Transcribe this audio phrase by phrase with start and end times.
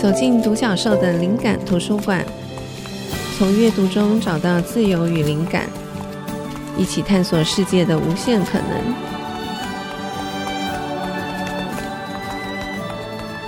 [0.00, 2.24] 走进独角兽的灵感图书馆，
[3.36, 5.68] 从阅读中找到自由与灵感，
[6.76, 8.94] 一起探索世界的无限可能。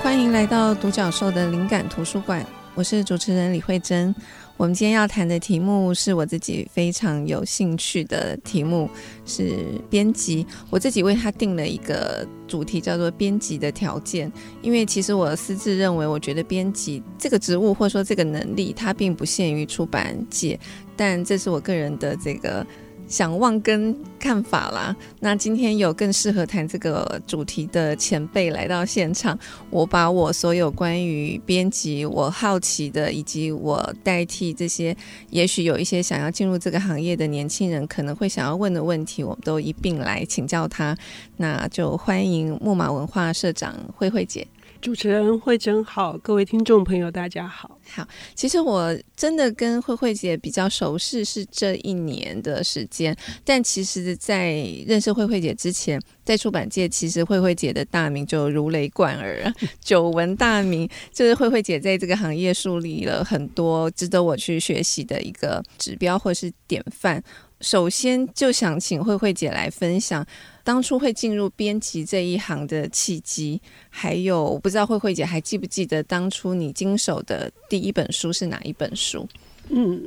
[0.03, 2.45] 欢迎来到独角兽的灵感图书馆，
[2.81, 4.15] 我是主持人李慧珍。
[4.57, 8.89] 我们今天要谈的题目是我自己非常有兴趣的题目，
[9.27, 9.55] 是
[9.91, 10.47] 编辑。
[10.71, 14.33] 我自己为他定了一个主题，叫做“编辑的条件”。
[14.63, 20.59] 因为其实我私自认为，我觉得编辑这个职务或者说这个能力，它并不限于出版界，
[20.97, 22.67] 但这是我个人的这个。
[23.11, 29.37] 想望跟看法啦，那今天有更适合谈这个主题的前辈来到现场，
[29.69, 34.97] 我把我所有关于编辑我好奇的，以及我代替这些
[35.31, 40.97] 也许有一些想要进入这个行业的年轻人可能会想要问的问题，我们都一并来请教他。
[41.37, 44.47] 那就欢迎木马文化社长慧慧姐。
[44.81, 47.79] 主持人慧珍好，各位听众朋友大家好。
[47.91, 53.15] 好，其实我真的跟慧慧姐比较熟识是这一年的时间，
[53.45, 60.89] 但其实，在认识慧慧姐之前，在出版界，其实慧慧姐的大名就如雷贯耳，久闻大名。
[61.13, 67.23] 就是慧慧姐在这个行业树立了很多值得我去学习的一个指标或是典范。
[67.61, 70.27] 首先，就想请慧慧姐来分享。
[70.63, 79.27] 当初会进入编辑这一行的契机，还有我不知道慧慧姐还记不记得当初你经手的第一本书是哪一本书？
[79.69, 80.03] 嗯，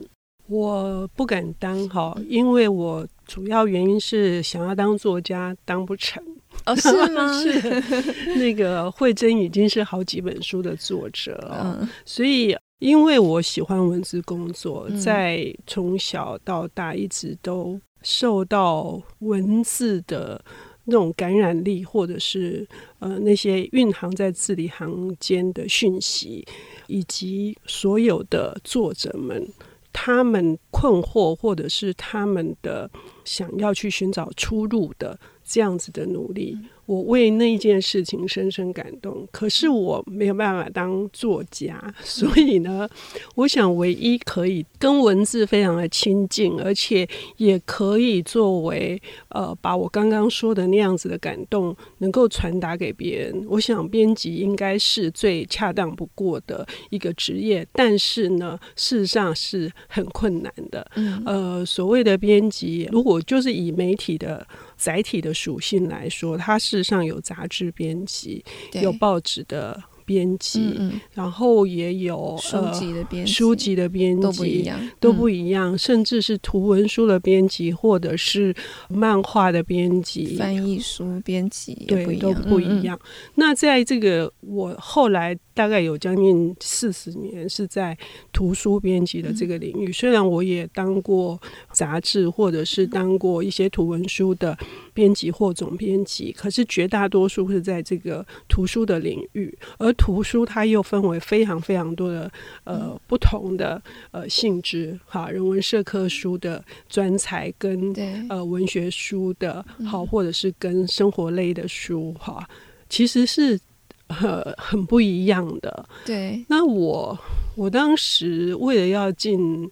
[0.47, 6.23] 我不敢当哈，因为我主要原因是想要当作家，当不成。
[6.65, 7.33] 哦，是吗？
[7.41, 17.79] 是那个慧珍已经是好几本书的作者了，嗯，所以因为我喜欢文字工作，在从小到大一直都。
[18.05, 20.43] 受到文字的
[20.83, 22.67] 那种感染力，或者是
[22.99, 26.45] 呃那些蕴含在字里行间的讯息，
[26.87, 29.47] 以及所有的作者们
[29.93, 32.91] 他们困惑，或者是他们的
[33.23, 36.57] 想要去寻找出路的这样子的努力。
[36.85, 42.89] 我为那件事情深深感动，可是我没有办法当作家，所以呢，
[43.35, 47.07] 我想唯一可以跟文字非常的亲近，而且
[47.37, 53.45] 也可以作为呃，把我刚刚说的那样子的感动能够传达给别人。
[53.47, 60.85] 我想编辑应该是最恰当不过的一个职业，但是呢，事实上是很困难的。
[61.25, 64.45] 呃，所谓的编辑，如果就是以媒体的。
[64.83, 69.81] 载体的属性来说，它事实上有杂志编辑，有报纸的
[70.13, 78.53] 编辑，嗯嗯，然后也有书籍的编辑，书籍的编辑都不一样，都不一样，嗯，甚至是图文书的编辑，或者是
[78.89, 82.95] 漫画的编辑，翻译书编辑，对，都不一样。
[82.97, 85.35] 嗯嗯，那在这个我后来。
[85.55, 87.95] 大概有将近四十年是在
[88.31, 91.39] 图书编辑的这个领域，虽然我也当过
[91.71, 94.57] 杂志，或者是当过一些图文书的
[94.95, 99.55] 编辑或总编辑，可是绝大多数是在这个图书的领域。
[99.77, 102.29] 而图书它又分为非常非常多的
[102.65, 103.81] 呃不同的
[104.11, 107.93] 呃性质，哈，人文社科书的专才跟
[108.27, 112.45] 呃文学书的好，或者是跟生活类的书哈，
[112.89, 113.57] 其实是。
[114.09, 116.45] 很很不一样的，对。
[116.47, 117.17] 那我
[117.55, 119.67] 我当时为了要进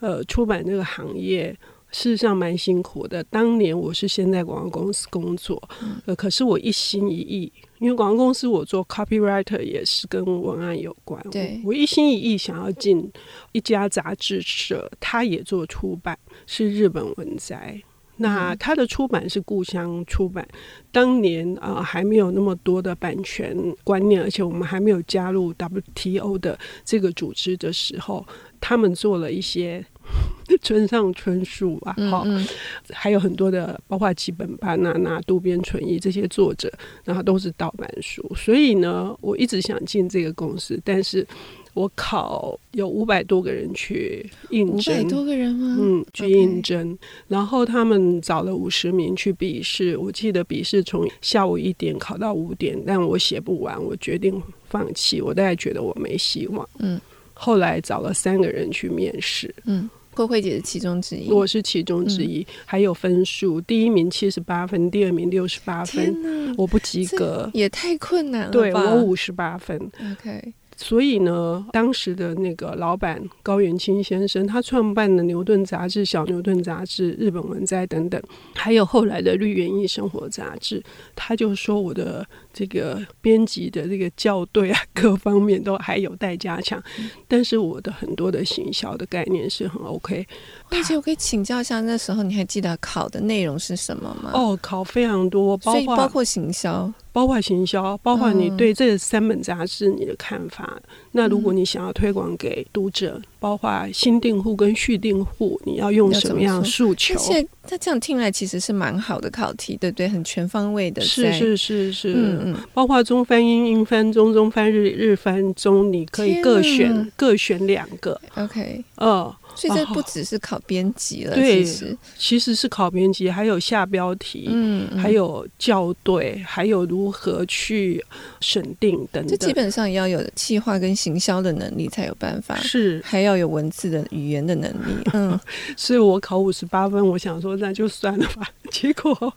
[0.00, 1.56] 呃出版这个行业，
[1.90, 3.22] 事实上蛮辛苦的。
[3.24, 11.60] 当年我是先在广告公司工作，嗯，呃，可是我一心一意，因为广告公司我做 copywriter 也是跟文案有关，对。
[11.64, 13.10] 我，我一心一意想要进
[13.52, 17.80] 一家杂志社，他也做出版，是日本文摘。
[18.20, 20.44] 那他的出版是故乡出版，
[20.90, 28.26] 当年啊、呃、还没有那么多的版权观念，而且我们还没有加入 WTO 的这个组织的时候，
[28.60, 29.86] 他们做了一些
[30.62, 32.46] 村上春树啊，好、嗯嗯，
[32.90, 36.72] 还有很多的，包括吉本巴娜娜、渡边淳一这些作者，
[37.04, 41.26] 然后都是盗版书，所以呢，我一直想进这个公司，但是。
[41.74, 45.76] 我考有五百多个人去应征，五百多个人吗？
[45.78, 49.96] 嗯，去应征.然后他们找了五十名去笔试。
[49.96, 55.20] 我记得笔试从下午一点考到五点，但我写不完，我决定放弃。
[55.20, 56.68] 我大概觉得我没希望。
[56.80, 57.00] 嗯，
[57.32, 59.54] 后来找了三个人去面试。
[59.64, 59.88] 嗯，
[60.26, 62.40] 惠惠姐是其中之一，我是其中之一。
[62.40, 66.54] 嗯、还有分数，第一名七十八分，第二名六十八分。
[66.56, 68.50] 我不及格，也太困难了。
[68.50, 69.78] 对，我五十八分。
[70.12, 70.52] OK。
[70.80, 78.22] 所以呢，当时的那个老板高元清先生，他创办的牛顿杂志、小牛顿杂志、日本文摘等等，
[78.54, 80.80] 还有后来的绿园艺生活杂志，
[81.16, 86.80] 他就说我的这个编辑的这个校对啊，各方面都还有待加强。
[87.26, 90.24] 但是我的很多的行销的概念是很 OK。
[90.70, 94.30] 而且我可以请教一下，那时候你还记得考的内容是什么吗？
[94.32, 96.92] 哦，考非常多，包括包括行销。
[97.10, 100.67] 包括行销，包括你对这三本杂志你的看法。
[100.74, 100.82] 嗯、
[101.12, 107.14] 那如果你想要推广给读者，包括新订户跟续订户，你要用什么样的诉求？
[107.14, 110.08] 而且他这样听来其实是蛮好的考题，对不对？
[110.08, 111.02] 很全方位的。
[111.02, 112.56] 是是是是，嗯嗯。
[112.74, 118.20] 包括中翻英，英翻中，中翻日，日翻中，你可以各选各选两个。
[118.34, 119.34] OK，呃。
[119.58, 128.02] 所以这不只是考编辑了，对，其实其实是考编辑，还有下标题，嗯，嗯，还有校对，还有如何去
[128.40, 129.26] 审定等等。
[129.26, 134.94] 这基本上也要有企划跟行销的能力才有办法，是还要有文字的语言的能力。
[135.12, 135.38] 嗯，
[135.76, 138.48] 所以我考五十八分，我想说那就算了吧。
[138.70, 139.34] 结果，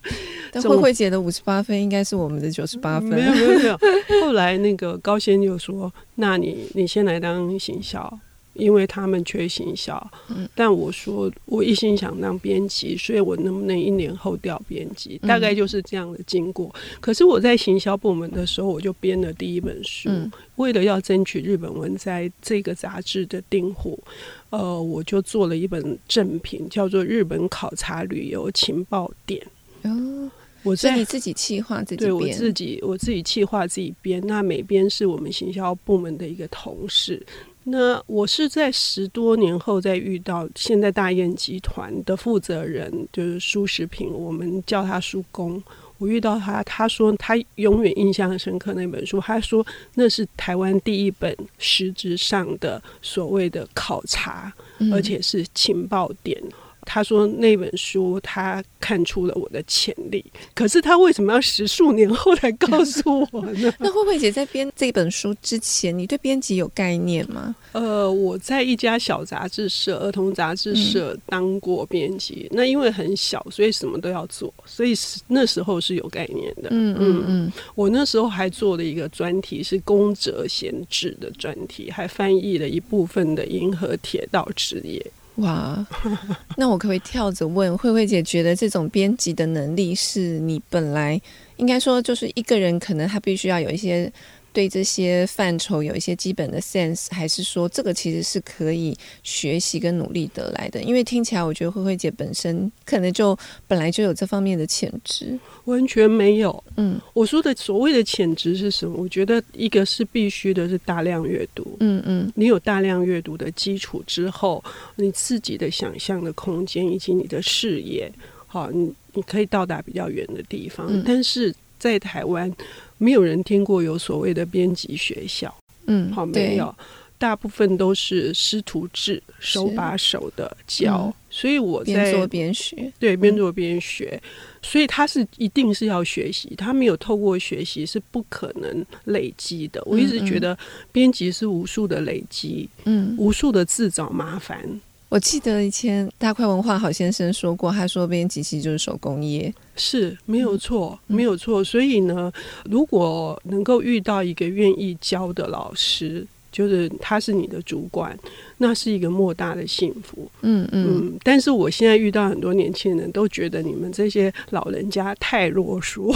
[0.51, 3.09] 但慧慧姐的五十八分应该是我们的九十八分。
[3.09, 3.79] 没有没有没有。
[4.21, 8.19] 后来那个高先就说：“那你你先来当行销。”
[8.53, 10.12] 因为他们缺行销，
[10.53, 15.18] 但我说我一心想当编辑，所以我能不能一年后调编辑？
[15.19, 16.74] 大概就是这样的经过。
[17.00, 20.09] 可是我在行销部门的时候，我就编了第一本书，
[20.57, 23.98] 为了要争取日本文在这个杂志的订户，
[24.50, 29.42] 呃，我就做了一本正品，叫做《日本考察旅游情报点》。
[29.89, 30.30] 哦，
[30.63, 37.25] 我在你自己企划自己编，对我自己我自己企划自己编，那美编是我们行销部门的一个同事。
[37.63, 45.61] 那我是在十多年后再遇到现在大雁集团的负责人，就是苏时平，我们叫他苏工。
[45.99, 49.63] 我遇到他，他说他永远印象很深刻那本书，他说
[49.93, 54.51] 那是台湾第一本实质上的所谓的考察，
[54.91, 56.41] 而且是情报点。
[56.85, 60.23] 他说那本书他看出了我的潜力，
[60.53, 63.73] 可是他为什么要十数年后来告诉我呢？
[63.79, 67.55] 那慧慧姐在编这本书之前，你对编辑有概念吗？
[67.73, 74.93] 呃，我在一家小杂志社、儿童杂志社当过编辑，嗯，那因为很小，所以什么都要做，所以
[75.27, 76.67] 那时候是有概念的。
[76.71, 84.99] 嗯嗯嗯，我那时候还做了一个专题，是宫泽贤治的专题，还翻译了一部分的《银河铁道之夜》。
[85.41, 85.85] 哇，
[86.57, 91.21] 那我可不可以跳着问慧慧姐，觉得这种编辑的能力是你本来
[91.57, 94.11] 应该说就是一个人，可能他必须要有一些。
[94.53, 100.81] 对这些范畴有一些基本的 sense，还是说这个其实是可以学习跟努力得来的？
[100.81, 103.38] 因为听起来，我觉得慧慧姐本身可能就
[103.68, 106.63] 本来就有这方面的潜质，完全没有。
[106.77, 109.01] 嗯，我说的所谓的潜质是什么？
[109.01, 111.77] 我觉得一个是必须的是大量阅读。
[111.80, 114.63] 嗯嗯，你有大量阅读的基础之后，
[114.95, 118.12] 你自己的想象的空间以及你的视野，
[118.48, 120.88] 好，你你可以到达比较远的地方。
[120.89, 122.49] 嗯，但是在台湾。
[123.03, 125.51] 没有人听过有所谓的编辑学校，
[125.87, 126.75] 嗯，好，没有，
[127.17, 134.21] 大部分都是师徒制，手把手的教，嗯、所以我在边做边学，对，边做边学，
[134.61, 139.81] 所以他是一定是要学习，他没有透过学习是不可能累积的。
[139.87, 140.55] 我一直觉得
[140.91, 144.79] 编辑是无数的累积，嗯，无数的自找麻烦。
[145.11, 151.61] 我记得以前大块文化好先生说过，他说编辑其实就是手工业，是没有错，没有错。
[151.61, 152.31] 所以呢，
[152.63, 158.17] 如果能够遇到一个愿意教的老师，就是他是你的主管，
[158.57, 160.31] 那是一个莫大的幸福。
[160.43, 161.19] 嗯嗯。
[161.24, 166.09] 但是我现在遇到很多年轻人都觉得你们这些老人家太啰嗦，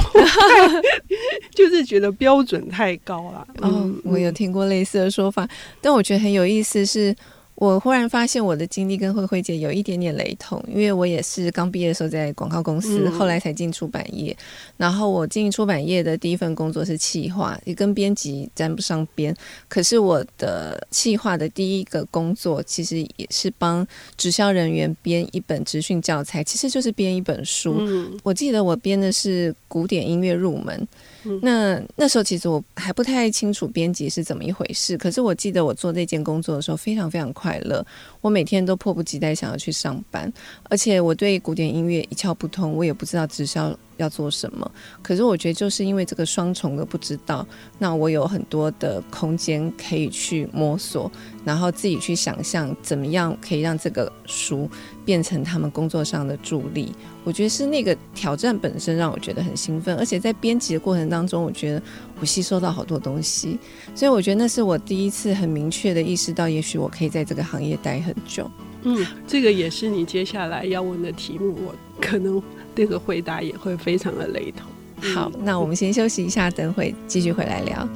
[1.53, 3.45] 就是觉得标准太高了。
[3.61, 5.45] 嗯，哦，我有听过类似的说法，
[5.81, 7.13] 但我觉得很有意思是。
[7.55, 14.35] 我忽然发现我的经历跟慧慧姐有一点点雷同，因为我也是刚毕业的时候在广告公司，后来才进出版业。
[14.77, 19.35] 然后我进出版业的第一份工作是企划，也跟编辑沾不上边。
[19.67, 23.85] 可是我的企划的第一个工作，其实也是帮
[24.17, 27.81] 直销人员编一本职训教材，其实就是编一本书。
[28.21, 30.87] 我记得我编的是古典音乐入门。
[31.41, 37.85] 那那时候其实我还不太清楚编辑是怎么一回事，可是我记得我做这件工作的时候非常非常快快乐，
[38.21, 40.31] 我每天都迫不及待想要去上班，
[40.63, 44.69] 而且我对古典音乐一窍不通，我也不知道直销要做什么。
[45.01, 47.45] 可是我觉得就是因为这个双重的不知道，
[47.77, 51.11] 那我有很多的空间可以去摸索，
[51.43, 54.69] 然后自己去想象怎么样可以让这个书
[55.03, 56.91] 变成他们工作上的助力。
[57.23, 61.81] 我觉得是那个挑战本身让我觉得很兴奋，而且在编辑的过程当中，我觉得
[62.19, 63.57] 我吸收到好多东西，
[63.95, 68.49] 所以我觉得那是我第一次很明确的意识到，也许我可以在这个行业待很久。
[68.83, 72.39] 嗯，这个也是你接下来要问的题目，我可能
[72.75, 74.69] 这个回答也会非常的雷同。
[75.13, 77.87] 好，那我们先休息一下，等会继续回来聊。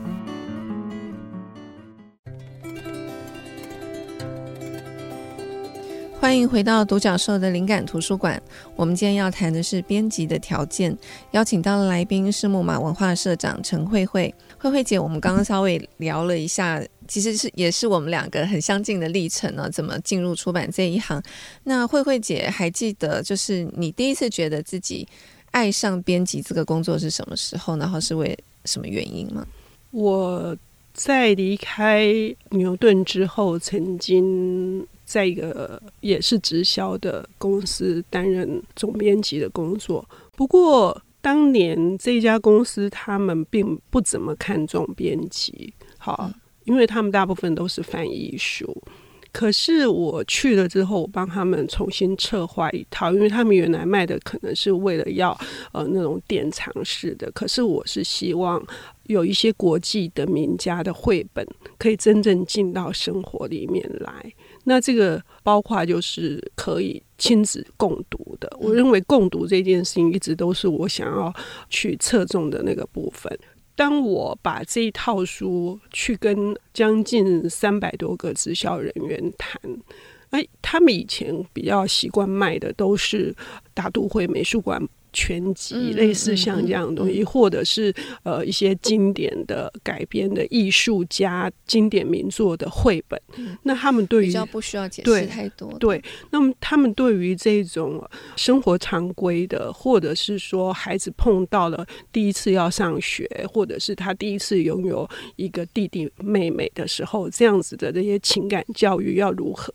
[6.21, 8.41] 欢迎回到独角兽的灵感图书馆。
[8.75, 10.95] 我们今天要谈的是编辑的条件，
[11.31, 14.33] 邀请到的来宾是木马文化社长陈慧慧。
[14.57, 19.69] 慧慧姐，我们刚刚稍微聊了一下，其实是也是我们两个很相近的历程呢。
[19.69, 21.21] 怎么进入出版这一行？
[21.65, 25.05] 那慧慧姐还记得，就是你第一次觉得自己
[25.51, 27.75] 爱上编辑这个工作是什么时候？
[27.75, 29.45] 然后是为什么原因吗？
[29.91, 30.55] 我
[30.93, 32.07] 在离开
[32.51, 34.87] 牛顿之后，曾经。
[35.09, 46.31] 在一个也是直销的公司担任总编辑的工作，不过当年这家公司他们并不怎么看重编辑，好，
[46.69, 48.71] 因为他们大部分都是翻译书。
[49.31, 55.37] 可是我去了之后，我帮他们重新策划一套，因为他们原来卖的可能是为了要
[55.71, 58.63] 呃那种典藏式的，可是我是希望
[59.03, 61.45] 有一些国际的名家的绘本
[61.77, 64.33] 可以真正进到生活里面来。
[64.63, 71.33] 那这个包括就是可以亲子共读的，我认为共读这件事情一直都是我想要
[71.69, 73.31] 去侧重的那个部分。
[73.79, 79.57] 当我把这一套书去跟将近三百多个直销人员谈，
[80.31, 83.33] 哎，他们以前比较习惯卖的都是
[83.73, 84.85] 大都会美术馆。
[85.11, 93.19] 全集类似像这样的东西，或者是呃一些经典的改编的艺术家经典名作的绘本。
[93.63, 95.71] 那他们对于比较不需要解释太多。
[95.79, 96.01] 对，
[96.31, 98.03] 那么他们对于这种
[98.35, 109.73] 生活常规的，或者是说孩子碰到了第一次要上学，或者是他第一次拥有一个弟弟妹妹的时候，这样子的这些情感教育要如何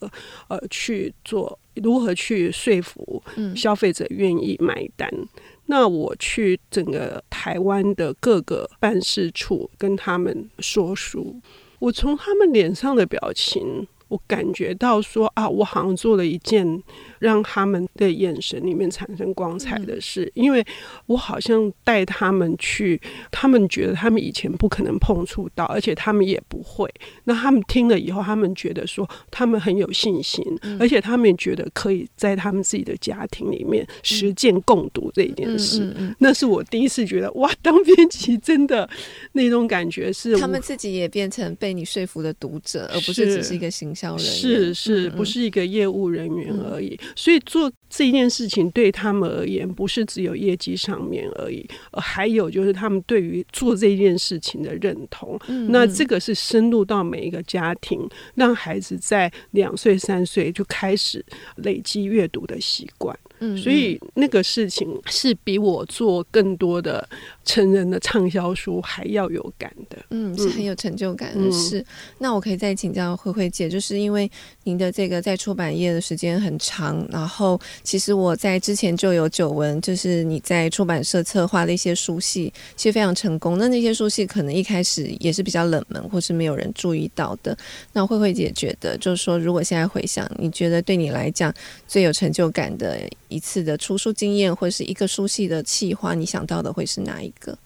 [0.49, 1.59] 呃去做？
[1.83, 3.23] 如何去说服
[3.57, 5.09] 消费者愿意买单？
[5.13, 5.29] 嗯、
[5.67, 11.41] 那我去整个台湾的各个办事处跟他们说书，
[11.79, 16.83] 我从他们脸上的表情，我感觉到说啊，我好像做了一件。
[17.25, 20.63] 让他们的眼神里面产生光彩的事，因为
[21.07, 23.01] 我好像带他们去，
[23.31, 26.87] 他们觉得他们以前不可能碰触到，而且他们也不会。
[27.25, 30.45] 那他们听了以后，他们觉得说他们很有信心，
[30.79, 35.91] 而且他们也觉得可以在他们自己的家庭里面实践共读这一件事。
[36.19, 38.87] 那是我第一次觉得哇，当编辑真的
[39.33, 47.01] 那种感觉是，他们自己也变成被你说服的读者，而不是只是一个行销人员，是是，不是一个业务人员而已。
[47.15, 55.39] 所以做这件事情对他们而言，不是只有业绩上面而已，还有就是他们对于做这件事情的认同。
[55.49, 61.25] 嗯嗯，那这个是深入到每一个家庭，让孩子在两岁三岁就开始
[61.57, 63.17] 累积阅读的习惯。
[63.45, 67.07] 嗯，所以那个事情是比我做更多的
[67.45, 71.81] 成人的畅销书还要有感的，嗯，是很有成就感的事。
[71.81, 71.87] 嗯、
[72.19, 74.31] 那我可以再请教慧慧姐，就是因为
[74.63, 83.59] 您的这个在出版业的时间很长，然后其实我在之前就有久闻，就是你在出版社策划的一些书系，其实非常成功。
[83.59, 87.57] 那那些书系可能一开始也是比较冷门，或是没有人注意到的。
[87.93, 91.53] 那慧慧姐觉得，就是说，如果现在回想，你觉得对你来讲
[91.87, 92.99] 最有成就感的？
[93.35, 97.59] 一次的出书经验，或是一个书系的企划，你想到的会是哪一个？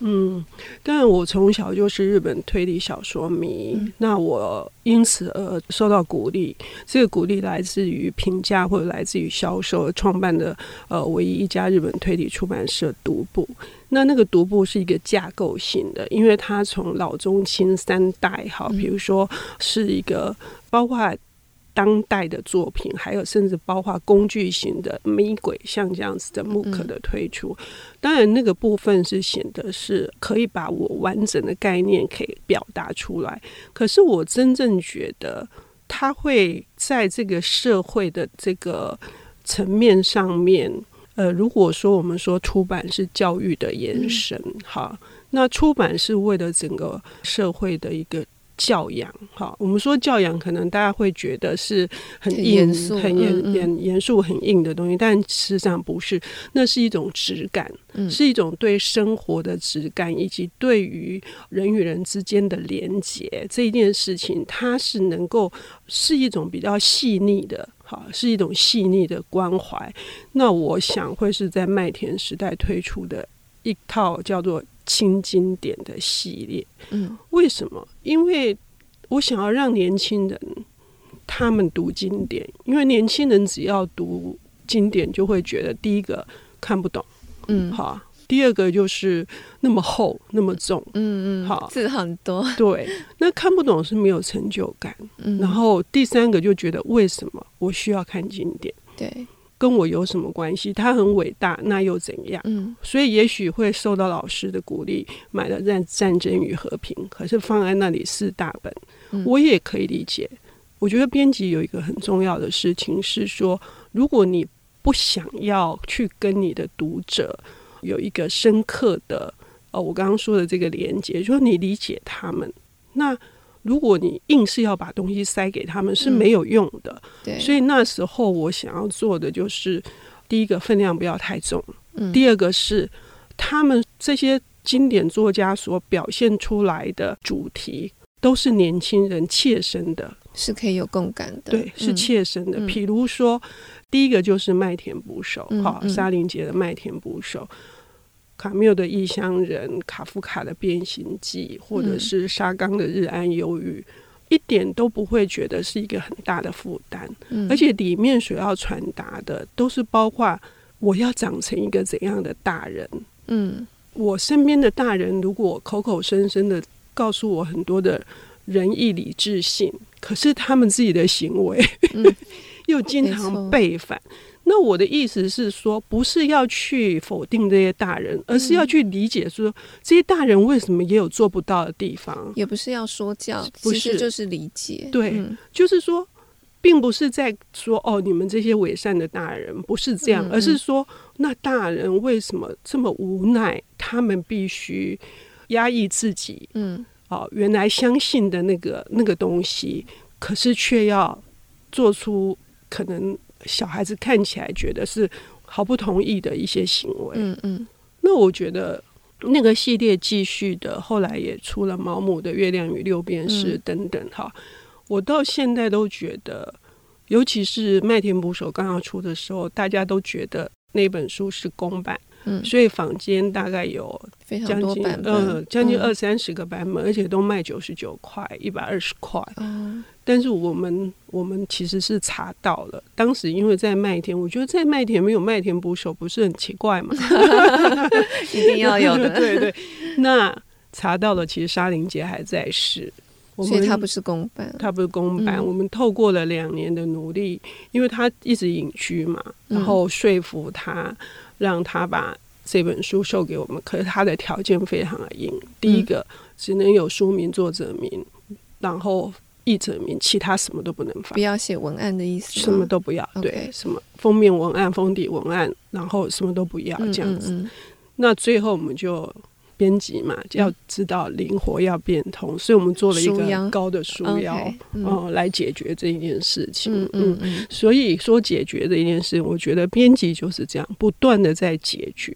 [0.00, 0.44] 嗯，
[0.80, 6.54] 但我从小就是日本推理小说迷，嗯、那我因此而受到鼓励。
[6.86, 9.90] 这个鼓励来自于评价，或者来自于销售。
[9.92, 13.48] 创办的呃，唯一一家日本推理出版社独步。
[13.88, 20.36] 那那个独步是一个架构性的，因为它从老中青三代，哈，比如说是一个
[20.70, 21.16] 包括。
[21.78, 27.56] 当代的作品，还有甚至包括工具型的迷轨，像这样子的木刻的推出，
[28.00, 33.40] 当然那个部分是显得是可以把我完整的概念可以表达出来。
[33.72, 35.48] 可是我真正觉得，
[35.86, 38.98] 它会在这个社会的这个
[39.44, 40.68] 层面上面，
[41.14, 44.98] 呃，如果说我们说出版是教育的延伸，哈，
[45.30, 48.26] 那出版是为了整个社会的一个。
[48.58, 51.88] 教养，哈，我们说教养，可能大家会觉得是
[52.18, 56.20] 很严肃、很严、很严、严肃、很硬的东西，但实际上不是，
[56.52, 57.72] 那是一种质感，
[58.10, 65.50] 是一种对生活的质感，以及对于人与人之间的连结这一件事情，它是能够
[65.86, 69.90] 是一种比较细腻的，哈，是一种细腻的关怀。
[70.32, 73.26] 那我想会是在麦田时代推出的
[73.62, 74.62] 一套叫做。
[74.88, 77.86] 轻经典的系列，嗯，为什么？
[78.02, 78.56] 因为
[79.08, 80.40] 我想要让年轻人
[81.26, 86.26] 他们读经典，因为年轻人只要读经典，就会觉得第一个
[86.58, 87.04] 看不懂，
[87.48, 89.26] 嗯，好，第二个就是
[89.60, 98.74] 那么厚，那么重，嗯嗯，好，字很多，对，那看不懂是没有成就感，嗯，然后第三个就觉得为什么我需要看经典？
[98.96, 99.26] 对。
[99.58, 100.72] 跟我有什么关系？
[100.72, 102.40] 他很伟大，那又怎样？
[102.44, 108.72] 嗯，所以也许会受到老师的鼓励，买了《战战争与和平》，可是放在那里四大本，
[109.10, 110.30] 嗯，我也可以理解。
[110.78, 113.60] 我觉得编辑有一个很重要的事情是说，
[113.90, 114.46] 如果你
[114.80, 117.36] 不想要去跟你的读者
[117.82, 119.34] 有一个深刻的，
[119.72, 122.52] 呃，我刚刚说的这个连接，就是说你理解他们，
[122.92, 123.18] 那。
[123.68, 127.38] 如果你硬是要把东西塞给他们是没有用的，嗯、对。
[127.38, 129.82] 所以那时候我想要做的就是，
[130.26, 131.62] 第一个分量不要太重，
[131.96, 132.88] 嗯、第二个是
[133.36, 142.58] 他们这些经典作家所表现出来的主题都是年轻人切身的，是可以有共感的，对，是切身的。
[142.66, 143.40] 比、嗯、如说，
[143.90, 147.46] 第一个就是麦田捕手，哈、林杰的麦田捕手。
[148.38, 153.84] 卡缪的《异乡人》，卡夫卡的《变形记》，或者是沙冈的《日安忧郁》，嗯，
[154.28, 160.38] 一点都不会觉得是一个很大的负担，嗯，而且里面所要传达的都是包括
[160.78, 162.88] 我要长成一个怎样的大人。
[163.26, 166.62] 嗯，我身边的大人如果口口声声的
[166.94, 168.00] 告诉我很多的
[168.44, 171.58] 仁义礼智信，可是他们自己的行为，
[171.94, 172.14] 嗯，
[172.66, 174.00] 又经常背反。
[174.50, 182.32] 那我的意思是说，不是要去否定这些大人，而是要去理解说，这些大人为什么也有做不到的地方。
[182.34, 184.88] 也不是要说教，不是就是理解。
[184.90, 186.08] 对，嗯、就是说，
[186.62, 190.86] 并不是在说哦，你们这些伪善的大人不是这样，嗯嗯，而是说，
[191.18, 193.62] 那大人为什么这么无奈？
[193.76, 194.98] 他们必须
[195.48, 196.48] 压抑自己。
[196.54, 199.84] 嗯，哦，原来相信的那个那个东西，
[200.18, 201.22] 可是却要
[201.70, 202.38] 做出
[202.70, 203.18] 可能。
[203.46, 205.08] 小孩子看起来觉得是
[205.42, 207.66] 毫不同意的一些行为，嗯嗯，
[208.00, 208.82] 那我觉得
[209.22, 214.32] 那个系列继续的，后来也出了毛姆的《月亮与六便士》等等哈，
[214.88, 216.54] 我到现在都觉得，
[217.08, 221.98] 尤其是麦田捕手刚要出的时候，大家都觉得那本书是公版。
[222.28, 224.00] 嗯，所以坊间大概有
[224.46, 229.22] 将近嗯将近二三十个版本，而且都卖九十九块、一百二十块。
[229.38, 236.94] 嗯，但是我们我们其实是查到了，当时因为在麦田，我觉得在麦田没有麦田捕手不是很奇怪嘛？
[238.34, 239.54] 一定要有的， 对对。
[239.96, 240.36] 那
[240.72, 242.92] 查到了，其实沙林杰还在世，
[243.36, 245.44] 所以他不是公版，他不是公版。
[245.44, 250.94] 我们透过了两年的努力，因为他一直隐居嘛，然后说服他。
[251.38, 255.32] 让他把这本书售给我们，可是他的条件非常的硬。
[255.60, 258.04] 第一个只能有书名、作者名，
[258.58, 259.12] 然后
[259.44, 261.14] 译者名，其他什么都不能发。
[261.14, 263.08] 不要写文案的意思，什么都不要。
[263.22, 267.48] 对，什么封面文案、封底文案，然后什么都不要这样子。
[267.96, 269.10] 那最后我们就。
[269.58, 274.84] 编辑嘛，要知道灵活要变通，嗯，所以我们做了一个高的书腰，哦、okay, 嗯。
[274.84, 276.72] 呃，来解决这一件事情。
[276.72, 282.14] 嗯嗯，嗯，所以说解决这一件事情，我觉得编辑就是这样，不断的在解决，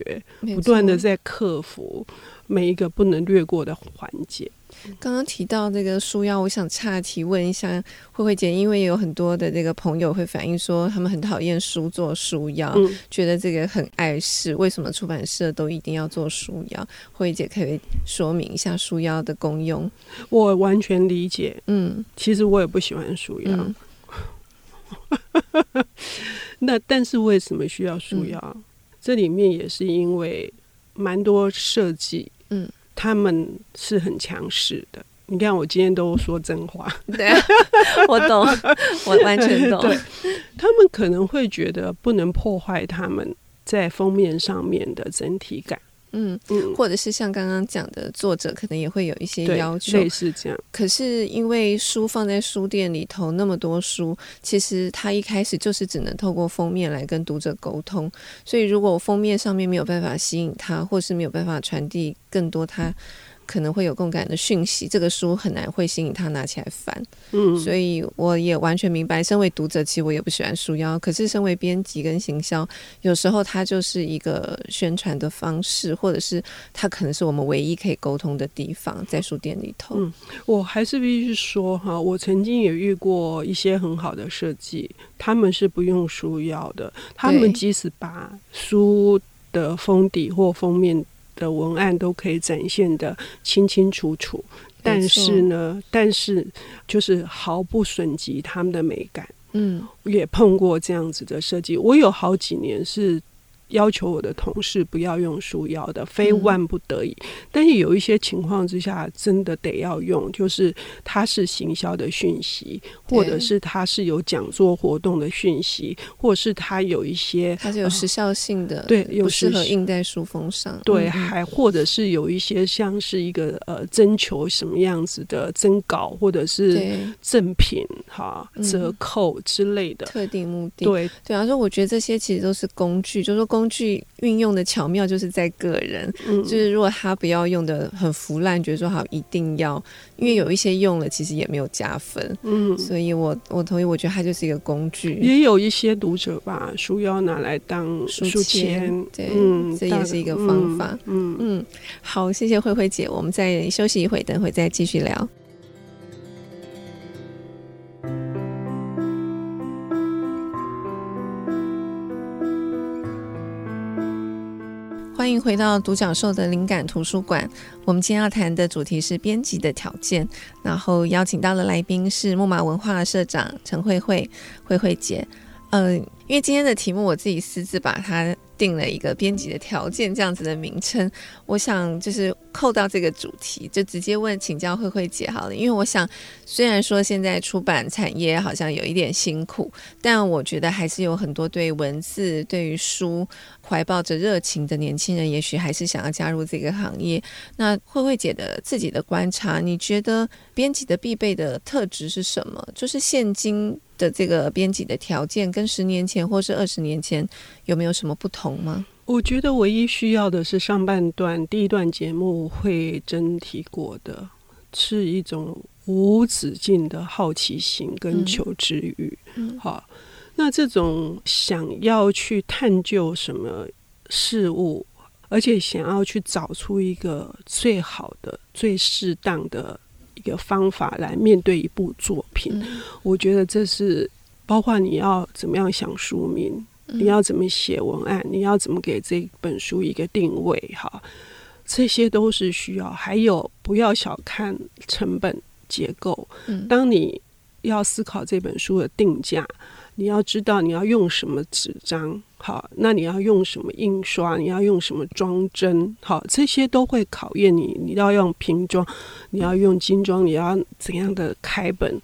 [0.54, 2.06] 不断的在克服
[2.52, 4.50] 每一个不能略过的环节。
[4.98, 14.54] 刚刚提到这个书腰，我想岔提问一下慧慧姐，因为有很多的这个朋友会反映说，他们很讨厌书做书腰，嗯，觉得这个很碍事。
[14.56, 16.80] 为什么出版社都一定要做书腰？
[17.12, 19.90] 慧慧姐可以说明一下书腰的功用？
[20.28, 21.56] 我完全理解。
[21.68, 23.52] 嗯，其实我也不喜欢书腰。
[23.52, 23.74] 嗯、
[26.60, 28.38] 那但是为什么需要书腰？
[28.54, 28.64] 嗯、
[29.00, 30.52] 这里面也是因为
[30.94, 32.30] 蛮多设计。
[32.52, 32.68] 嗯。
[32.94, 37.36] 他们是很强势的，你看我今天都说真话，对啊，
[38.06, 38.46] 我懂，
[39.06, 39.80] 我完全懂。
[39.80, 39.96] 对，
[40.58, 43.34] 他们可能会觉得不能破坏他们
[43.64, 45.80] 在封面上面的整体感。
[46.12, 50.58] 嗯嗯，或者是像刚刚讲的，作者可能也会有一些要求，类似这样。
[50.70, 58.10] 可是因为书放在书店里头那么多书，其实他一开始就是只能透过封面来跟读者沟通。
[58.44, 62.94] 所以如果封面上面没有办法吸引他，或是没有办法传递更多他
[63.46, 67.02] 可能会有共感的讯息，这个书很难会吸引他拿起来翻。
[67.32, 72.66] 嗯，所以我也完全明白，身为读者，其实我也不喜欢书腰，可是身为编辑跟行销，
[73.02, 79.94] 有时候它就是一个宣传的方式，或者是它可能是我们唯一可以沟通的地方，在书店里头。
[79.98, 80.12] 嗯，
[80.46, 89.20] 我还是必须说哈，我曾经也遇过一些很好的设计，他们是不用书腰的，他们即使把书
[89.52, 91.04] 的封底或封面。
[91.36, 94.44] 的文案都可以展现的清清楚楚，
[94.82, 96.46] 但是呢，但是
[96.86, 99.28] 就是毫不损及他们的美感。
[99.52, 103.22] 嗯，也碰过这样子的设计，我有好几年是。
[103.72, 107.10] 要求我的同事不要用书腰的，非万不得已。
[107.10, 120.78] 嗯、但是有一些情况之下，真的得要用，就是它是行销的讯息，或者是它是有讲座活动的讯息，或者是它有一些它是有时效性的，呃、对，有适合印在书封上。
[120.84, 130.84] 对，还或者是有一些像是一个呃征求什么样子的征稿，或者是赠品哈折扣之类的特定目的。
[130.84, 133.61] 对，对啊，说我觉得这些其实都是工具，就是说工。
[133.62, 136.12] 工具运用的巧妙，就是在个人。
[136.26, 139.80] 嗯，就是如果他不要用的很腐烂，觉得说好一定要，
[140.16, 142.36] 因为有一些用了其实也没有加分。
[142.42, 145.14] 嗯，所以我我同意，我觉得它就是一个工具。
[145.22, 150.98] 也有一些读者把书腰拿来当书签，对，嗯，这也是一个方法。
[151.04, 151.64] 嗯嗯，
[152.00, 155.28] 好，谢谢慧慧姐，我们再休息一会，等会再继续聊。
[165.22, 167.48] 欢迎回到独角兽的灵感图书馆。
[167.84, 170.28] 我们今天要谈的主题是编辑的条件，
[170.64, 174.28] 然后邀请到的来宾是木马文化社长陈慧慧，
[174.64, 175.24] 慧慧姐。
[175.70, 178.34] 嗯、因为今天的题目我自己私自把它。
[178.58, 181.10] 定了一个编辑的条件这样子的名称，
[181.46, 185.56] 我想就是扣到这个主题，就直接问请教慧慧姐好了。
[185.56, 186.08] 因为我想，
[186.46, 193.26] 虽然说现在出版产业好像有一点辛苦，但我觉得还是有很多对文字、对于书
[193.66, 197.20] 怀抱着热情的年轻人，也许还是想要加入这个行业。
[197.56, 202.64] 那慧慧姐的自己的观察，你觉得编辑的必备的特质是什么？
[202.76, 207.26] 就是现今的这个编辑的条件，跟十年前或是二十年前
[207.64, 208.84] 有没有什么不同吗？
[209.06, 214.28] 我觉得唯一需要的是上半段第一段节目会真提过的，
[214.74, 219.18] 是一种无止境的好奇心跟求知欲。
[219.36, 219.82] 嗯，好，
[220.36, 223.66] 那这种想要去探究什么
[224.10, 224.84] 事物，
[225.28, 229.78] 而且想要去找出一个最好的、最适当的。
[230.14, 234.08] 一个方法来面对一部作品，嗯、我觉得这是
[234.52, 236.52] 包括你要怎么样想书名，
[236.88, 241.02] 嗯、你要怎么写文案，你要怎么给这本书一个定位，哈，
[241.64, 242.90] 这些都是需要。
[242.90, 244.54] 还有不要小看
[244.86, 245.34] 成本
[245.70, 247.18] 结构，嗯、当你
[247.62, 249.48] 要思考这本书的定价。
[249.94, 257.78] 你要知道你要用什么纸张，好，那你要用什么印刷，你要用什么装帧，好，这些都会考验你。
[257.78, 258.86] 你要用瓶装，
[259.30, 262.00] 你要用精装，你要怎样的开本，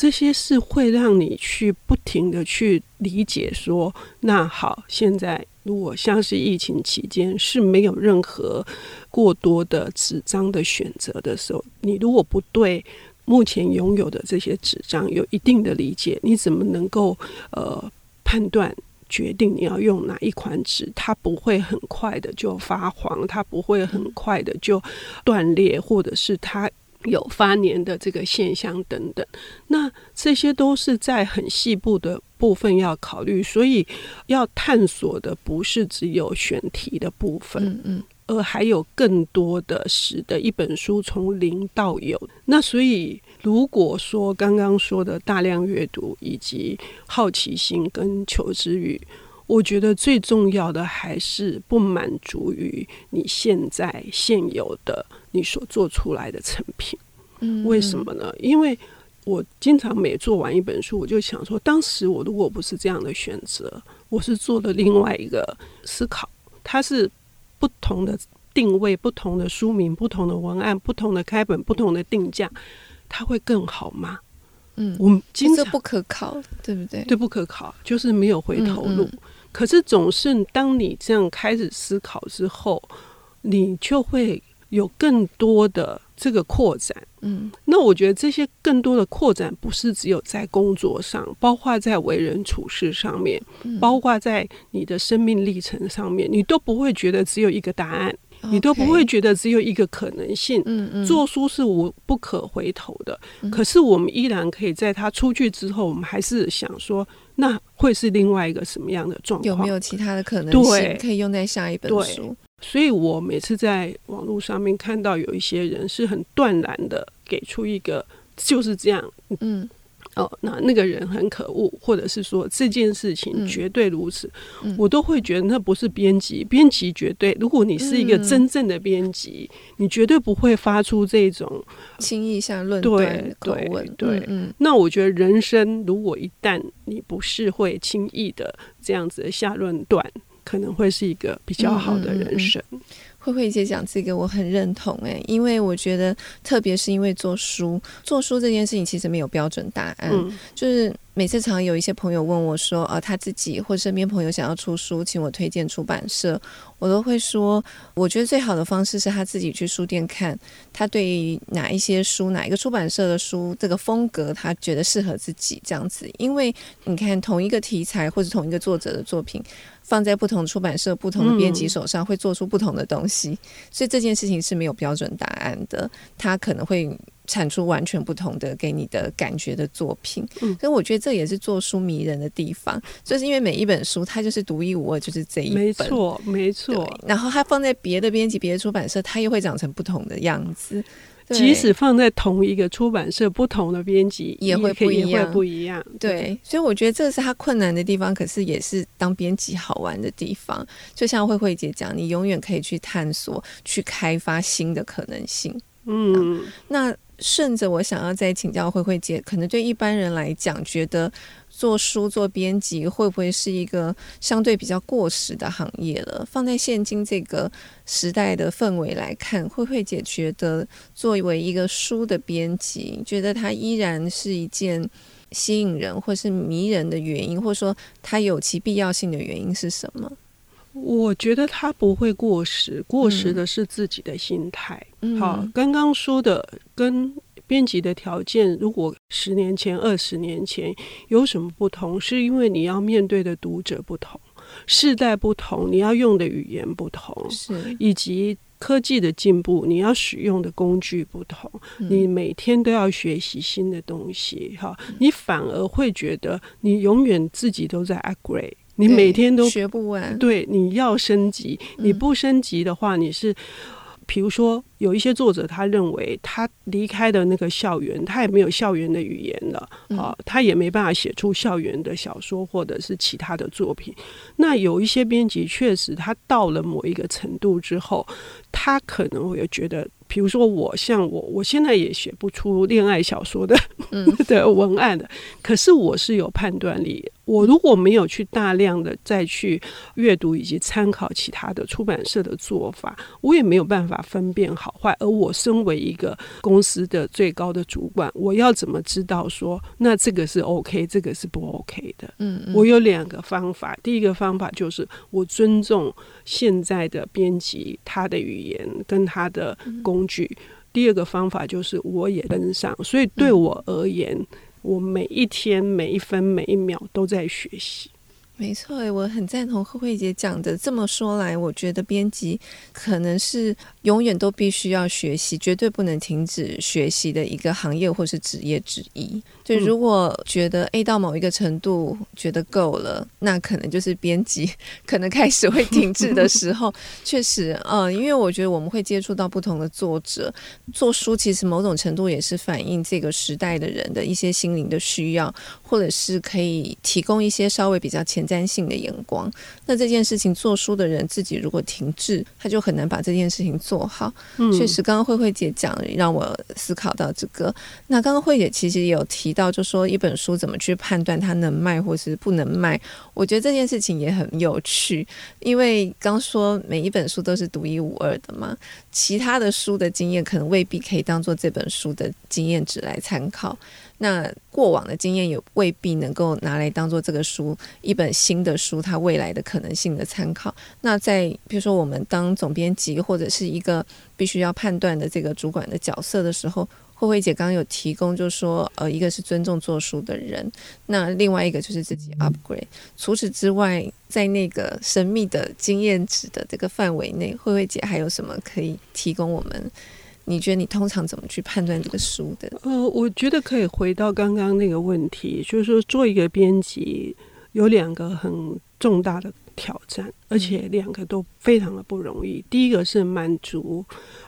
[0.00, 8.64] 这些是会让你去不停的去理解说，那好，现在如果像是疫情期间是没有任何
[9.10, 12.84] 过多的纸张的选择的时候，你如果不对。
[13.24, 17.14] 目前拥有的这些纸张有一定的理解，你怎么能够
[17.50, 17.92] 呃
[18.24, 18.74] 判断
[19.06, 20.90] 决定你要用哪一款纸？
[20.94, 24.82] 它不会很快的就发黄，它不会很快的就
[25.24, 26.70] 断裂，或者是它
[27.04, 29.24] 有发黏的这个现象等等。
[29.66, 33.86] 那这些都是在很细部的部分要考虑，所以
[34.26, 37.64] 要探索的不是只有选题的部分。
[37.64, 38.02] 嗯嗯。
[38.30, 42.20] 而还有更多的使得一本书从零到有。
[42.44, 49.00] 那所以，如果说刚刚说的大量阅读以及好奇心跟求知欲，
[49.46, 56.98] 我觉得最重要的还是不满足于你现在现有的你所做出来的成品。
[57.40, 58.32] 嗯，为什么呢？
[58.38, 58.78] 因为
[59.24, 66.28] 我经常每做完一本书，我就想说，当时我如果不是这样的选择，我是做了另外一个思考，
[66.62, 67.10] 它是。
[67.60, 68.16] 不同的
[68.54, 72.48] 定位、不同的书名、不同的文案、不同的开本、不同的定价，
[73.08, 74.20] 它会更好吗？
[74.76, 77.02] 嗯，我们经常不可考，对不对？
[77.02, 79.02] 对，不可考，就是没有回头路。
[79.02, 79.18] 嗯嗯。
[79.50, 82.80] 可是总是当你这样开始思考之后，
[83.42, 86.00] 你就会有更多的。
[86.20, 93.40] 这个扩展，嗯，那我觉得这些更多的扩展不是只有在工作上，包括在为人处事上面，
[93.80, 98.12] 包括在你的生命历程上面，你都不会觉得只有一个答案，
[98.50, 100.60] 你都不会觉得只有一个可能性。
[100.66, 103.16] 嗯嗯，做书是无不可回头的，
[103.52, 109.46] 可是我们依然可以在他出去之后，我们还是想说，那会是另外一个什么样的状况？
[109.46, 112.36] 有没有其他的可能性可以用在下一本书？
[112.60, 118.04] 所以我每次在网络上面看到有一些人是很断然的给出一个
[118.36, 119.68] 就是这样，嗯。
[120.14, 124.28] 哦，那那个人很可恶，或者是说这件事情绝对如此，
[124.64, 126.42] 嗯、我都会觉得那不是编辑。
[126.42, 131.62] 编辑绝对，如果你是一个真正的编辑，嗯、你绝对不会发出这种
[131.98, 133.86] 轻易下论断口吻。
[133.96, 140.04] 对对，嗯，那我觉得人生如果一旦你不是会轻易的这样子的下论断，
[140.48, 142.62] 可能会是一个比较好的人生。
[142.70, 142.80] 嗯嗯嗯
[143.20, 150.94] 慧慧姐讲这个我很认同诶，因为我觉得，特别是因为做书，做书这件事情其实没有标准答案，嗯、就是。
[151.14, 156.40] 每次常有一些朋友问我说：“啊，他自己或身边朋友想要出书，请我推荐出版社，
[156.78, 157.60] 我都会说，
[157.94, 160.38] 我觉得最好的方式是他自己去书店看，
[160.72, 166.08] 他对于哪一些书、哪一个出版社的书，这个风格他觉得适合自己这样子。
[166.18, 169.42] 因为你看，同一个题材或者同一个作者的作品，
[169.88, 173.36] 放在不同出版社、不同的编辑手上，会做出不同的东西，
[173.70, 176.88] 所以这件事情是没有标准答案的，它可能会。”
[177.28, 186.98] 产出完全不同的给你的感觉的作品，嗯，所以我觉得这也是做书迷人的地方，就是因为每一本书它就是独一无二，就是这一本，没错，没错。
[187.06, 190.82] 然后它放在别的编辑、别的出版社，它又会长成不同的样子。
[191.30, 195.84] 即使放在同一个出版社，不同的编辑也会不一样，也会不一样。
[195.98, 200.66] 对，所以我觉得这是他困难的地方，可是也是当编辑好玩的地方。
[200.94, 205.58] 就像慧慧姐讲，你永远可以去探索、去开发新的可能性。
[205.86, 206.94] 嗯，那。
[207.20, 211.10] 顺着我想要再请教慧慧姐，可能对一般人来讲，觉得
[211.58, 216.24] 做书做编辑会不会是一个相对比较过时的行业了？
[216.30, 217.50] 放在现今这个
[217.84, 224.88] 时代的氛围来看，慧慧姐觉得作为一个书的编辑，觉得它依然是一件
[225.32, 230.12] 吸引人或是迷人的原因，或者说它有其必要性的原因是什么？
[230.74, 234.80] 我觉得它不会过时，过时的是自己的心态。
[235.00, 237.12] 嗯、好，刚刚说的跟
[237.48, 240.72] 编辑的条件，如果十年前、二十年前
[241.08, 244.20] 有什么不同，是因为你要面对的读者不同，
[244.66, 254.56] 世代不同，你要用的语言不同，是以及科技的进步，你要使用的工具不同，嗯、你每天都要学习新的东西。
[254.60, 258.52] 哈，你反而会觉得你永远自己都在 upgrade。
[258.80, 263.34] 你每天都学不完，对，你要升级，你不升级的话，你是，
[264.08, 264.64] 比如说。
[264.78, 273.92] 有一些作者，他认为他离开的那个校园，他也没有校园的语言了，啊，他也没办法写出校园的小说或者是其他的作品。
[274.36, 278.06] 那有一些编辑确实，他到了某一个程度之后，
[278.52, 283.56] 他可能会觉得，比如说我像我，我现在也写不出恋爱小说的、
[283.90, 285.10] 嗯、 的文案的，
[285.42, 287.04] 可是我是有判断力。
[287.28, 289.60] 我如果没有去大量的再去
[289.96, 294.74] 阅读以及参考其他的出版社的做法，我也没有办法分辨好。
[294.80, 302.14] 坏，而我身为一个公司的最高的主管，我要怎么知道说，那这个是 OK，这个是不 OK 的？
[302.18, 303.76] 嗯，嗯，我有两个方法。
[303.82, 310.24] 第一个方法就是我尊重现在的编辑他的语言跟他的工具。
[310.38, 312.74] 嗯，第二个方法就是我也跟上。
[312.82, 314.26] 所以对我而言，嗯，
[314.62, 317.90] 我每一天每一分每一秒都在学习。
[318.40, 320.56] 没错，我很赞同慧慧姐讲的。
[320.56, 322.38] 这么说来，我觉得编辑
[322.72, 323.52] 可能是
[323.88, 329.22] 永远都必须要学习，绝对不能停止学习的一个行业或是职业之一。
[329.42, 334.50] 就如果觉得 A 到某一个程度觉得够了，那可能就是编辑
[334.84, 336.70] 可能开始会停滞的时候。
[337.02, 340.30] 确实，嗯，因为我觉得我们会接触到不同的作者，
[340.74, 349.32] 做书其实某种程度也是反映这个时代的人的一些心灵的需要，或者是可以提供一些稍微比较前瞻性的眼光。
[349.64, 354.12] 那这件事情做书的人自己如果停滞，他就很难把这件事情做好。
[354.36, 357.54] 嗯，确实，刚刚慧慧姐讲让我思考到这个。
[357.86, 359.34] 那刚刚慧姐其实也有提。
[359.38, 362.80] 到就说一本书怎么去判断它能卖或是不能卖，
[363.14, 365.06] 我觉得这件事情也很有趣，
[365.38, 368.56] 因为刚说每一本书都是独一无二的嘛，
[368.90, 373.56] 其他的书的经验可能未必可以当做这本书的经验值来参考。
[373.98, 380.54] 那过往的经验也未必能够拿来当做这个书一本新的书它未来的可能性的参考。
[380.80, 383.84] 那在比如说我们当总编辑或者是一个
[384.16, 390.50] 必须要判断的这个主管的角色的时候，慧慧姐刚刚有提供，就是说，呃，一个是尊重做书的人，
[390.86, 392.66] 那另外一个就是自己 upgrade。
[392.96, 399.70] 除此之外，在那个神秘的经验值的这个范围内，慧慧姐还有什么可以提供我们？
[400.28, 402.52] 你觉得你通常怎么去判断这个书的？
[402.62, 407.16] 呃，我觉得可以回到刚刚那个问题，就是说做一个编辑
[407.52, 412.44] 有两个很重大的挑战，而且两个都非常的不容易。
[412.50, 413.84] 第一个是满足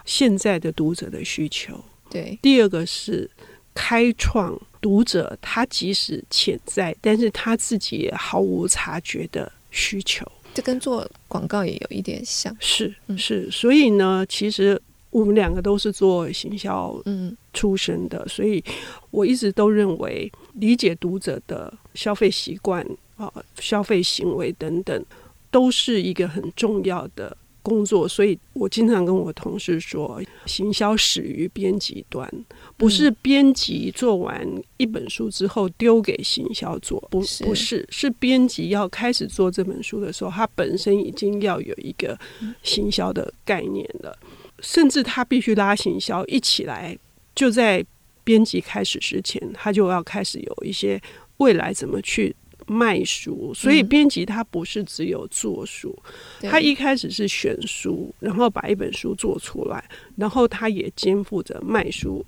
[0.07, 1.79] 现在的读者的需求。
[2.09, 3.31] 对，第二个是
[3.75, 10.27] 开创读者，他即使潜在，但是他自己也毫无察觉的需求。
[10.53, 13.49] 这跟做广告也有一点像，是是。
[13.53, 17.37] 所以呢，其实我们两个都是做行销嗯。
[17.53, 18.62] 出身的，所以
[19.11, 25.05] 我一直都认为理解读者的消费习惯啊、消费行为等等，
[25.51, 27.37] 都是一个很重要的。
[27.62, 32.27] 工作，所以我经常跟我同事说，行销始于编辑端，
[32.79, 42.18] 不是编辑做完一本书之后丢给行销做，不不是，是编辑要开始做这本书的时候，他本身已经要有一个
[42.62, 44.18] 行销的概念了，
[44.61, 46.96] 甚至他必须拉行销一起来，
[47.35, 47.85] 就在
[48.25, 51.01] 编辑开始之前，他就要开始有一些
[51.38, 52.35] 未来怎么去。
[52.66, 55.96] 卖书，所以编辑他不是只有做书，
[56.40, 59.83] 嗯、他一开始是选书，然后把一本书做出来，
[60.14, 62.25] 然后他也肩负着卖书。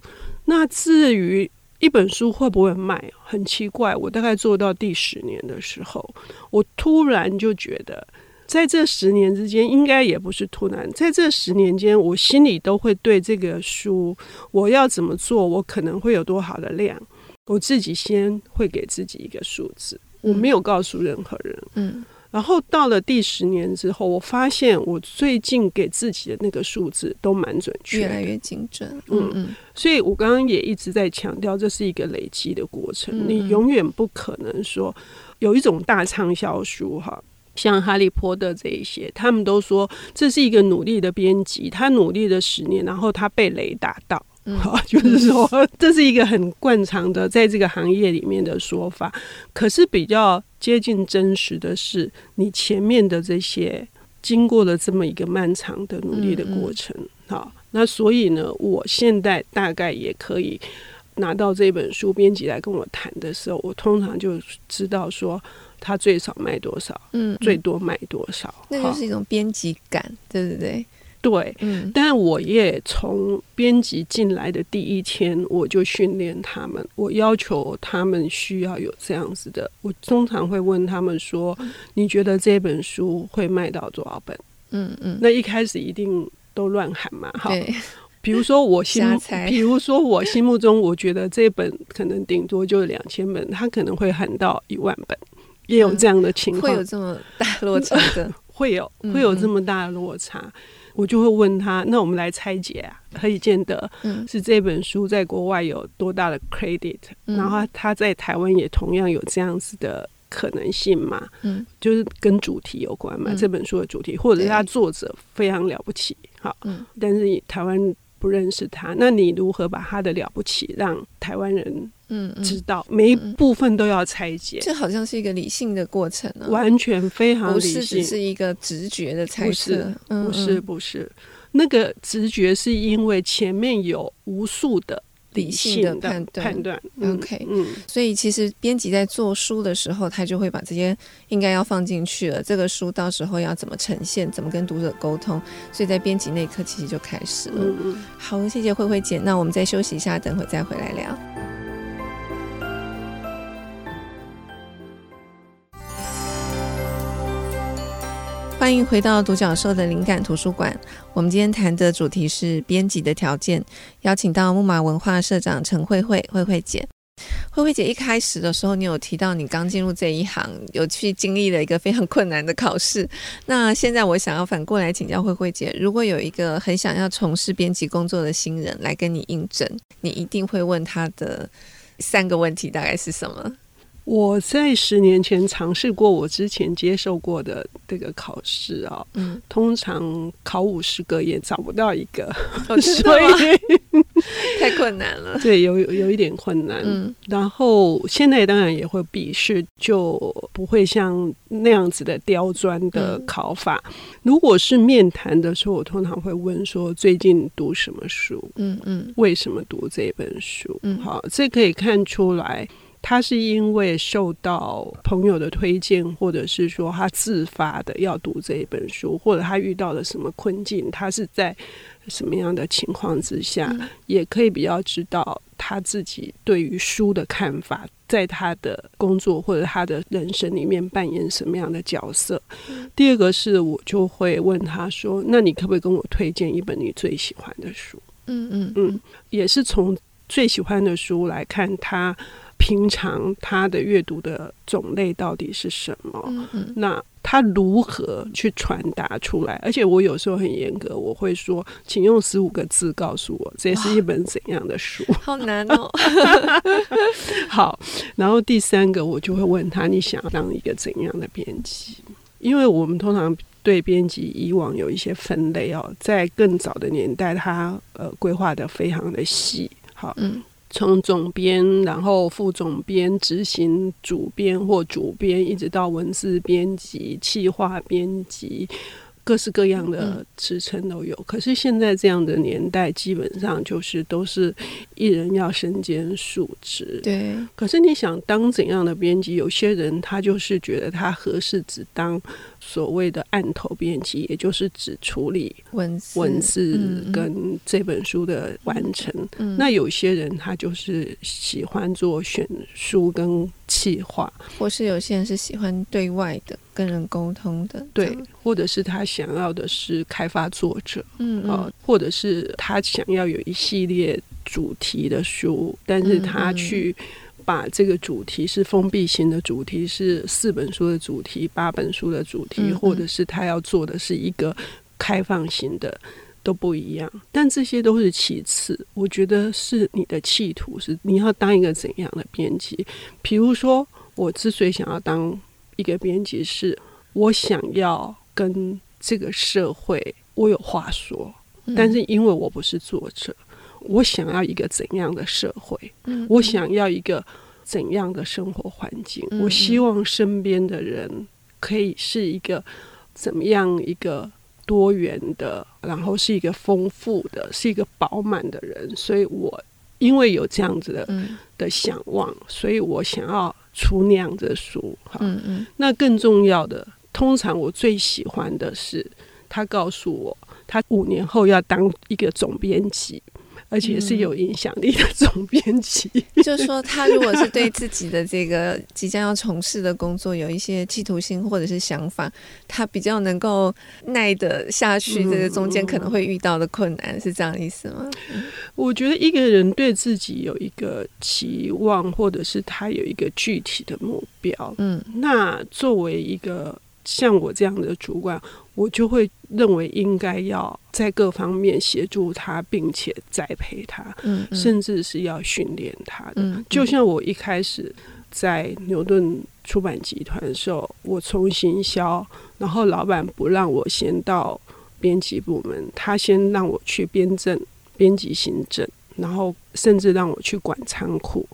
[0.47, 3.95] 那至于一本书会不会卖，很奇怪。
[3.95, 6.13] 我大概做到第十年的时候，
[6.51, 8.05] 我突然就觉得，
[8.53, 14.15] 在这十年之间，应该也不是突然，在这十年间，我心里都会对这个书，
[14.51, 17.01] 我要怎么做，我可能会有多好的量，
[17.47, 19.99] 我自己先会给自己一个数字。
[20.21, 21.63] 我没有告诉任何人。
[21.77, 28.87] 嗯，然后到了第十年之后，我发现我最近给自己的那个数字都蛮准确，越来越精准。
[29.09, 33.17] 嗯嗯，所以我刚刚也一直在强调，这是一个累积的过程。
[33.17, 34.95] 嗯嗯，你永远不可能说
[35.39, 37.19] 有一种大畅销书哈，
[37.55, 44.25] 像《哈利波特》这一些，他们都说这是一个努力的编辑，他努力了十年，然后他被雷打到。
[44.59, 49.15] 好，就是说， 这是一个很惯常的在这个行业里面的说法。
[49.53, 53.87] 可是比较接近真实的是，你前面的这些
[54.21, 56.93] 经过了这么一个漫长的努力的过程。
[57.29, 60.61] 好，那所以呢，我现在大概也可以
[61.15, 65.41] 拿到这本书，编辑来跟我谈的时候，我通常就知道说，
[65.83, 70.87] 他最少卖多少，嗯，最多卖多少，那就是一种编辑感，对不对？
[71.21, 79.71] 对，嗯，但我也从编辑进来的第一天，我就训练他们，我要求他们需要有这样子的。
[79.83, 81.57] 我通常会问他们说
[81.95, 84.37] ：“你觉得这本书会卖到多少本？”
[84.71, 87.51] 嗯嗯，那一开始一定都乱喊嘛，哈。
[88.21, 89.05] 比如说我心，
[89.49, 95.19] 比如说我心目中，我觉得这本可能顶多就两千本，他可能会喊到一万本，
[95.67, 100.53] 也有这样的情况，会有这么大落差的， 会有会有这么大的落差。
[100.95, 103.91] 我就会问他，那我们来拆解啊，何以见得
[104.29, 111.27] 是这本书在国外有多大的 credit，嗯，然后他在台湾也同样有这样子的可能性嘛？
[111.41, 117.79] 嗯，就是跟主题有关嘛，嗯，这本书的主题，或者是他作者非常了不起，好，嗯，但是台湾
[118.19, 121.91] 不认识他，那你如何把他的了不起让台湾人？
[122.15, 131.11] 嗯，知道每一部分都要拆解，这好像是一个理性的过程呢，完全非常理性，不是只是一个直觉的猜测，不是不是，
[131.53, 136.45] 那个直觉是因为前面有无数的理性的判断。
[136.45, 136.83] 判断。
[137.03, 140.95] OK，嗯，所以其实编辑在做书的时候，他就会把这些
[141.29, 142.43] 应该要放进去了。
[142.43, 145.41] 这个书到时候要怎么呈现，怎么跟读者沟通，
[145.73, 147.65] 所以在编辑那一刻其实就开始了。
[147.65, 151.52] 嗯嗯，好，谢谢慧慧姐，那我们再休息一下，等会再回来聊。
[158.63, 160.73] 欢迎回到独角兽的灵感图书馆。
[161.15, 163.61] 我们今天谈的主题是编辑的条件，
[164.03, 166.87] 邀请到木马文化社长陈慧慧，慧慧姐。
[167.51, 173.09] 慧慧姐一开始的时候，你有提到你刚进入这一行，有去经历了一个非常困难的考试。
[173.47, 179.69] 那现在我想要反过来请教慧慧姐，如果有一个很想要从事编辑工作的新人来跟你应征，
[180.03, 181.51] 你一定会问他的
[181.99, 183.53] 三个问题大概是什么？
[184.05, 192.27] 我在十年前尝试过我之前接受过的这个考试啊，嗯，通常考五十个也找不到一个，
[192.69, 193.25] 哦、 所以
[194.59, 195.39] 太困难了。
[195.41, 196.83] 对，有有一点困难。
[196.85, 200.19] 嗯，然后现在当然也会笔试，就
[200.53, 203.83] 不会像那样子的刁钻的考法。
[203.87, 208.43] 嗯、如果是面谈的时候，我通常会问说最近读什么书？
[208.57, 210.79] 嗯嗯，为什么读这本书？
[210.83, 212.69] 嗯，好，这可以看出来。
[213.03, 221.55] 他是因为受到朋友的推荐，或者是说他自发的要读这一本书，或者他遇到了什么困境，他是在
[222.07, 232.41] 什么样的情况之下，嗯、也可以比较知道他自己对于书的看法，在他的工作或者他的人生里面扮演什么样的角色。
[232.71, 239.01] 嗯、第二个是我就会问他说：“那你可不可以跟我推荐一本你最喜欢的书？”嗯嗯嗯，
[239.31, 239.97] 也是从
[240.29, 242.17] 最喜欢的书来看他。
[242.65, 246.23] 平常他的阅读的种类到底是什么？
[246.29, 249.61] 嗯嗯，那他如何去传达出来？
[249.65, 255.05] 而且我有时候很严格，我会说，请用十五个字告诉我，这是一本怎样的书？
[255.21, 255.91] 好难哦。
[257.51, 257.77] 好，
[258.15, 261.97] 然后第三个，我就会问他，你想要当一个怎样的编辑？
[262.39, 269.69] 因为我们通常对编辑以往有一些分类哦，在更早的年代，他呃规划的非常的细。
[269.95, 270.41] 好，嗯。
[270.73, 278.67] 从总编，然后副总编、执行主编或主编，一直到文字编辑、企划编辑。
[279.25, 284.55] 各式各样的职称都有，嗯、可是现在这样的年代，基本上就是都是
[284.97, 287.01] 一人要身兼数职。
[287.03, 287.37] 对。
[287.55, 289.37] 可是你想当怎样的编辑？
[289.37, 292.21] 有些人他就是觉得他合适只当
[292.61, 299.13] 所谓的案头编辑，也就是只处理文字文字跟这本书的完成。
[299.57, 306.59] 那有些人他就是喜欢做选书跟企划，或是有些人是喜欢对外的。
[306.75, 316.95] 跟人沟通的，对，或者是他想要的是开发作者，嗯，嗯，呃，或者是他想要有一系列主题的书，但是他去
[317.45, 324.57] 把这个主题是封闭型的主题，是四本书的主题、八本书的主题，嗯嗯，或者是他要做的是一个
[324.97, 326.01] 开放型的，
[326.43, 327.13] 都不一样。
[327.31, 332.87] 但这些都是其次，我觉得是你的企图是你要当一个怎样的编辑？
[333.21, 335.39] 比如说，我之所以想要当。
[335.77, 336.79] 一个编辑是，
[337.13, 341.33] 我想要跟这个社会我有话说，
[341.67, 343.35] 嗯、但是因为我不是作者，
[343.81, 345.77] 我想要一个怎样的社会？
[346.05, 347.25] 嗯、我想要一个
[347.63, 349.27] 怎样的生活环境？
[349.31, 351.27] 嗯、我希望身边的人
[351.61, 352.63] 可以是一个
[353.15, 354.31] 怎么样一个
[354.67, 358.95] 多元的，然后是一个丰富的，是一个饱满的人。
[358.97, 359.63] 所以我
[360.03, 363.55] 因为有这样子的、嗯、的想望，所以我想要。
[363.75, 369.11] 出那样子的书，哈，嗯嗯，那更重要的，通常我最喜欢的是，
[369.49, 370.37] 他告诉我，
[370.67, 373.23] 他五年后要当一个总编辑。
[373.73, 382.31] 而且是有影响力的总编辑，嗯， 就是说，他如果是对自己的这个即将要从事的工作有一些企图心或者是想法，
[382.69, 388.11] 他比较能够耐得下去这个中间可能会遇到的困难，嗯、是这样的意思吗？
[388.75, 398.41] 我觉得一个人对自己有一个期望，或者是他有一个具体的目标，嗯，那作为一个像我这样的主管。
[398.75, 406.65] 我就会认为应该要在各方面协助他，并且栽培他，嗯嗯、甚至是要训练他的。
[406.71, 407.95] 就像我一开始
[408.31, 412.27] 在牛顿出版集团的时候，我从行销，
[412.57, 414.59] 然后老板不让我先到
[414.99, 417.61] 编辑部门，他先让我去编政、
[417.99, 421.47] 编辑行政，然后甚至让我去管仓库，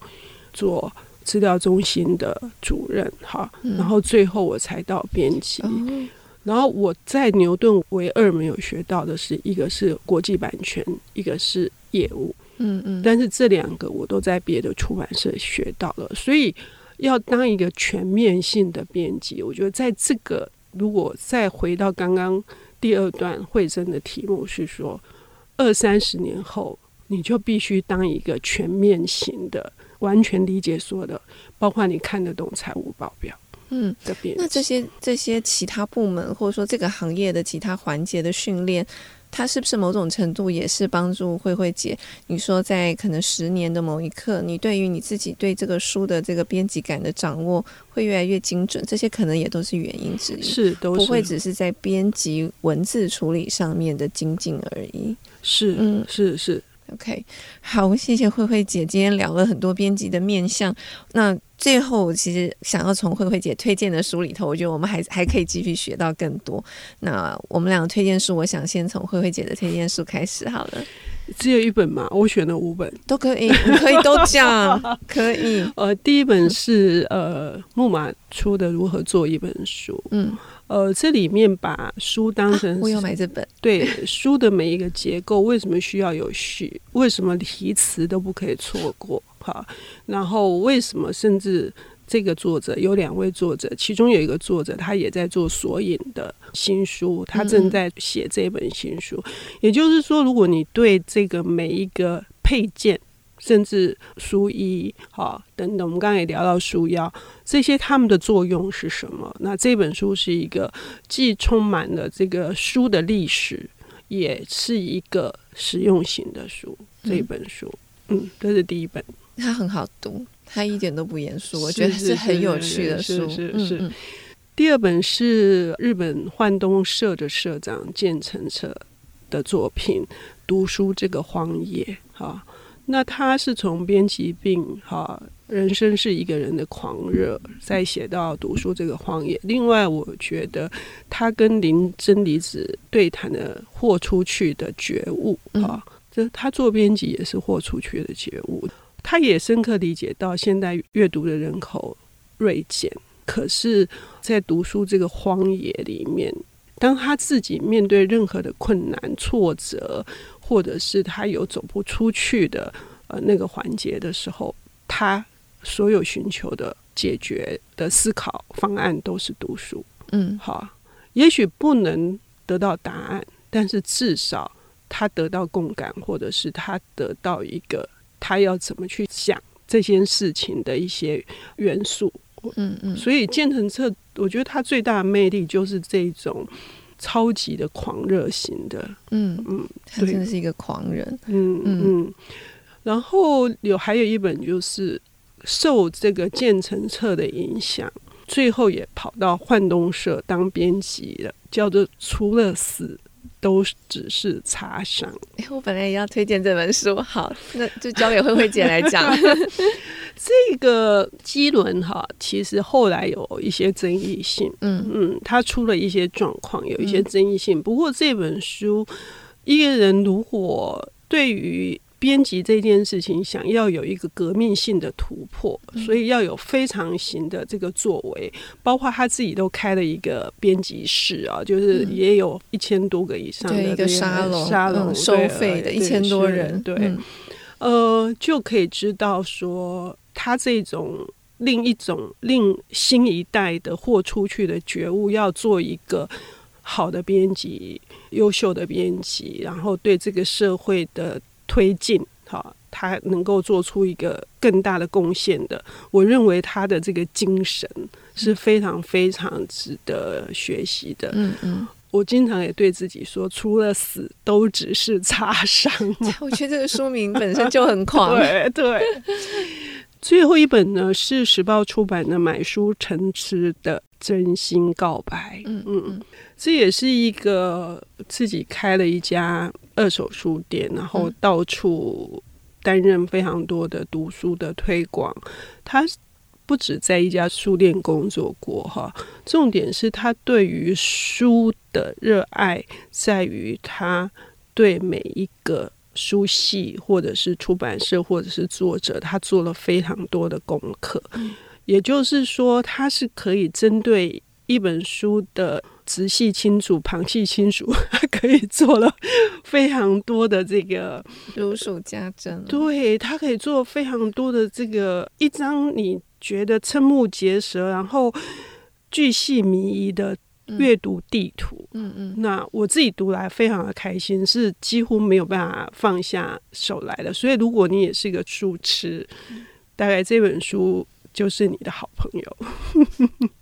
[0.52, 0.92] 做
[1.28, 5.62] 资料中心的主任，哈，嗯、然后最后我才到编辑。
[5.62, 5.68] 哦
[6.44, 12.34] 然后我在牛顿唯二没有学到的是，一个是国际版权，一个是业务。
[12.56, 13.02] 嗯嗯。
[13.04, 16.54] 但是这两个我都在别的出版社学到了，所以
[16.96, 22.42] 要当一个全面性的编辑，我觉得在这个如果再回到刚刚
[22.80, 24.98] 第二段惠贞的题目是说，
[25.58, 31.20] 二三十年后你就必须当一个全面型的，完全理解所有的，
[31.58, 33.36] 包括你看得懂财务报表。
[33.70, 33.94] 嗯，
[34.36, 38.86] 那这些这些其他部门或者说这个行业的其他环节的训练，
[39.30, 41.94] 它是不是某种程度也是帮助慧慧姐？
[42.28, 55.14] 你说在可能十年的某一刻，你对于你自己对这个书的这个编辑感的掌握会越来越精准，这些可能也都是原因之一，是都是不会只是在编辑文字处理上面的精进而已。
[55.42, 56.62] 是，嗯，是是。
[56.92, 57.24] OK，
[57.60, 60.74] 好，谢谢慧慧姐，今天聊了很多编辑的面向。
[61.12, 66.64] 那最后，我其实想要从慧慧姐推荐的书里头，我觉得我们还还可以继续学到更多。
[67.00, 70.84] 那我们两个推荐书，我想先从慧慧姐的推荐书开始好了。
[71.36, 72.08] 只有一本嘛？
[72.10, 75.62] 我选了五本，都可以，可以都讲，可以。
[75.76, 80.34] 呃，第一本是呃木马出的《如何做一本书》，嗯。
[80.68, 83.46] 呃，这里面把书当成、啊、我有买这本。
[83.60, 86.80] 对书的每一个结构，为什么需要有序？
[86.92, 89.22] 为什么题词都不可以错过？
[89.40, 89.66] 哈，
[90.06, 91.72] 然后为什么甚至
[92.06, 99.16] 这个作者有两位作者，其中有一个作者他也在做索引的新书，他正在写这本新书。
[99.24, 103.00] 嗯、也就是说，如果你对这个每一个配件，
[103.48, 107.10] 甚至书衣，哈等等，我们刚刚也聊到书腰，
[107.46, 109.34] 这些他们的作用是什么？
[109.40, 110.70] 那这本书是一个
[111.08, 113.70] 既充满了这个书的历史，
[114.08, 116.76] 也是一个实用型的书。
[117.02, 117.72] 这本书，
[118.08, 119.02] 嗯，嗯，这是第一本，
[119.38, 123.26] 它很好读，它一点都不严肃，我觉得是很有趣的书。
[123.30, 123.76] 是是是。
[123.76, 123.92] 嗯嗯，
[124.54, 128.76] 第二本是日本幻东社的社长见承彻
[129.30, 130.02] 的作品
[130.46, 131.82] 《读书这个荒野》
[132.12, 132.44] 哈。
[132.90, 139.38] 那他是从编辑病哈，人生是一个人的狂热，再写到读书这个荒野。
[139.42, 140.70] 另外，我觉得
[141.10, 148.66] 他跟林真理子对谈的豁出去的觉悟哈，这他做编辑也是豁出去的觉悟。
[149.02, 151.94] 他也深刻理解到现代阅读的人口
[152.38, 152.90] 锐减，
[153.26, 153.86] 可是，
[154.22, 156.34] 在读书这个荒野里面，
[156.78, 160.06] 当他自己面对任何的困难挫折。
[160.48, 162.72] 或者是他有走不出去的
[163.08, 164.54] 呃那个环节的时候，
[164.88, 165.22] 他
[165.62, 169.84] 所有寻求的解决的思考方案都是读书。
[170.12, 170.66] 嗯，好，
[171.12, 174.50] 也许不能得到答案，但是至少
[174.88, 177.86] 他得到共感，或者是他得到一个
[178.18, 181.22] 他要怎么去想这件事情的一些
[181.56, 182.10] 元素。
[182.56, 186.48] 嗯嗯，所以建成册，我觉得他最大的魅力就是这种。
[186.98, 191.82] 超级的狂热型的，嗯嗯，他真的是一个狂人，嗯嗯。
[191.84, 192.14] 嗯。
[192.82, 195.00] 然后有还有一本就是
[195.44, 197.90] 受这个建成册的影响，
[198.26, 202.98] 最后也跑到幻东社当编辑了，叫做《除了死
[203.40, 205.10] 都只是擦伤》。
[205.42, 209.14] 哎，我本来也要推荐这本书，好，那就交给慧慧姐来讲。
[210.20, 217.62] 这个基伦哈，其实后来有一些争议性，嗯嗯，他出了一些状况，有一些争议性。
[217.62, 218.84] 不过这本书，
[219.44, 228.32] 一个人如果对于编辑这件事情想要有一个革命性的突破，所以要有非常型的这个作为，
[228.62, 236.96] 包括他自己都开了一个编辑室啊，就是也有一千多个以上的一个沙龙，沙龙收费的一千多人，对，
[237.58, 239.96] 呃，就可以知道说。
[240.20, 240.98] 他这种
[241.36, 246.08] 另一种令新一代的豁出去的觉悟，要做一个
[246.60, 247.80] 好的编辑、
[248.10, 255.60] 优秀的编辑，然后对这个社会的推进，哈，他能够做出一个更大的贡献的。
[255.90, 257.68] 我认为他的这个精神
[258.14, 261.10] 是非常非常值得学习的。
[261.14, 265.72] 嗯嗯，我经常也对自己说，除了死，都只是擦伤。
[266.20, 268.16] 我觉得这个书名本身就很狂。
[268.16, 268.82] 对 对。
[270.00, 275.42] 最后一本呢是时报出版的买书成痴的真心告白。
[275.44, 276.00] 嗯嗯，
[276.36, 282.22] 这也是一个自己开了一家二手书店，然后到处
[282.62, 285.14] 担任非常多的读书的推广。
[285.64, 285.84] 他
[286.46, 288.94] 不止在一家书店工作过哈，
[289.26, 294.10] 重点是他对于书的热爱在于他
[294.54, 295.72] 对每一个。
[295.98, 301.02] 书系，或者是出版社，或者是作者，他做了非常多的功课。
[301.64, 308.94] 也就是说，他是可以针对一本书的直系亲属、旁系亲属，他可以做了
[309.42, 312.44] 非常多的这个如数家珍。
[312.44, 318.14] 对，他可以做非常多的这个一张你觉得瞠目结舌，然后
[318.90, 320.16] 巨细靡遗的。
[320.58, 327.12] 阅读地图，嗯嗯，那我自己读来非常的开心，是几乎没有办法放下手来的。
[327.12, 329.06] 所以，如果你也是一个书痴，
[329.76, 332.36] 大概这本书就是你的好朋友。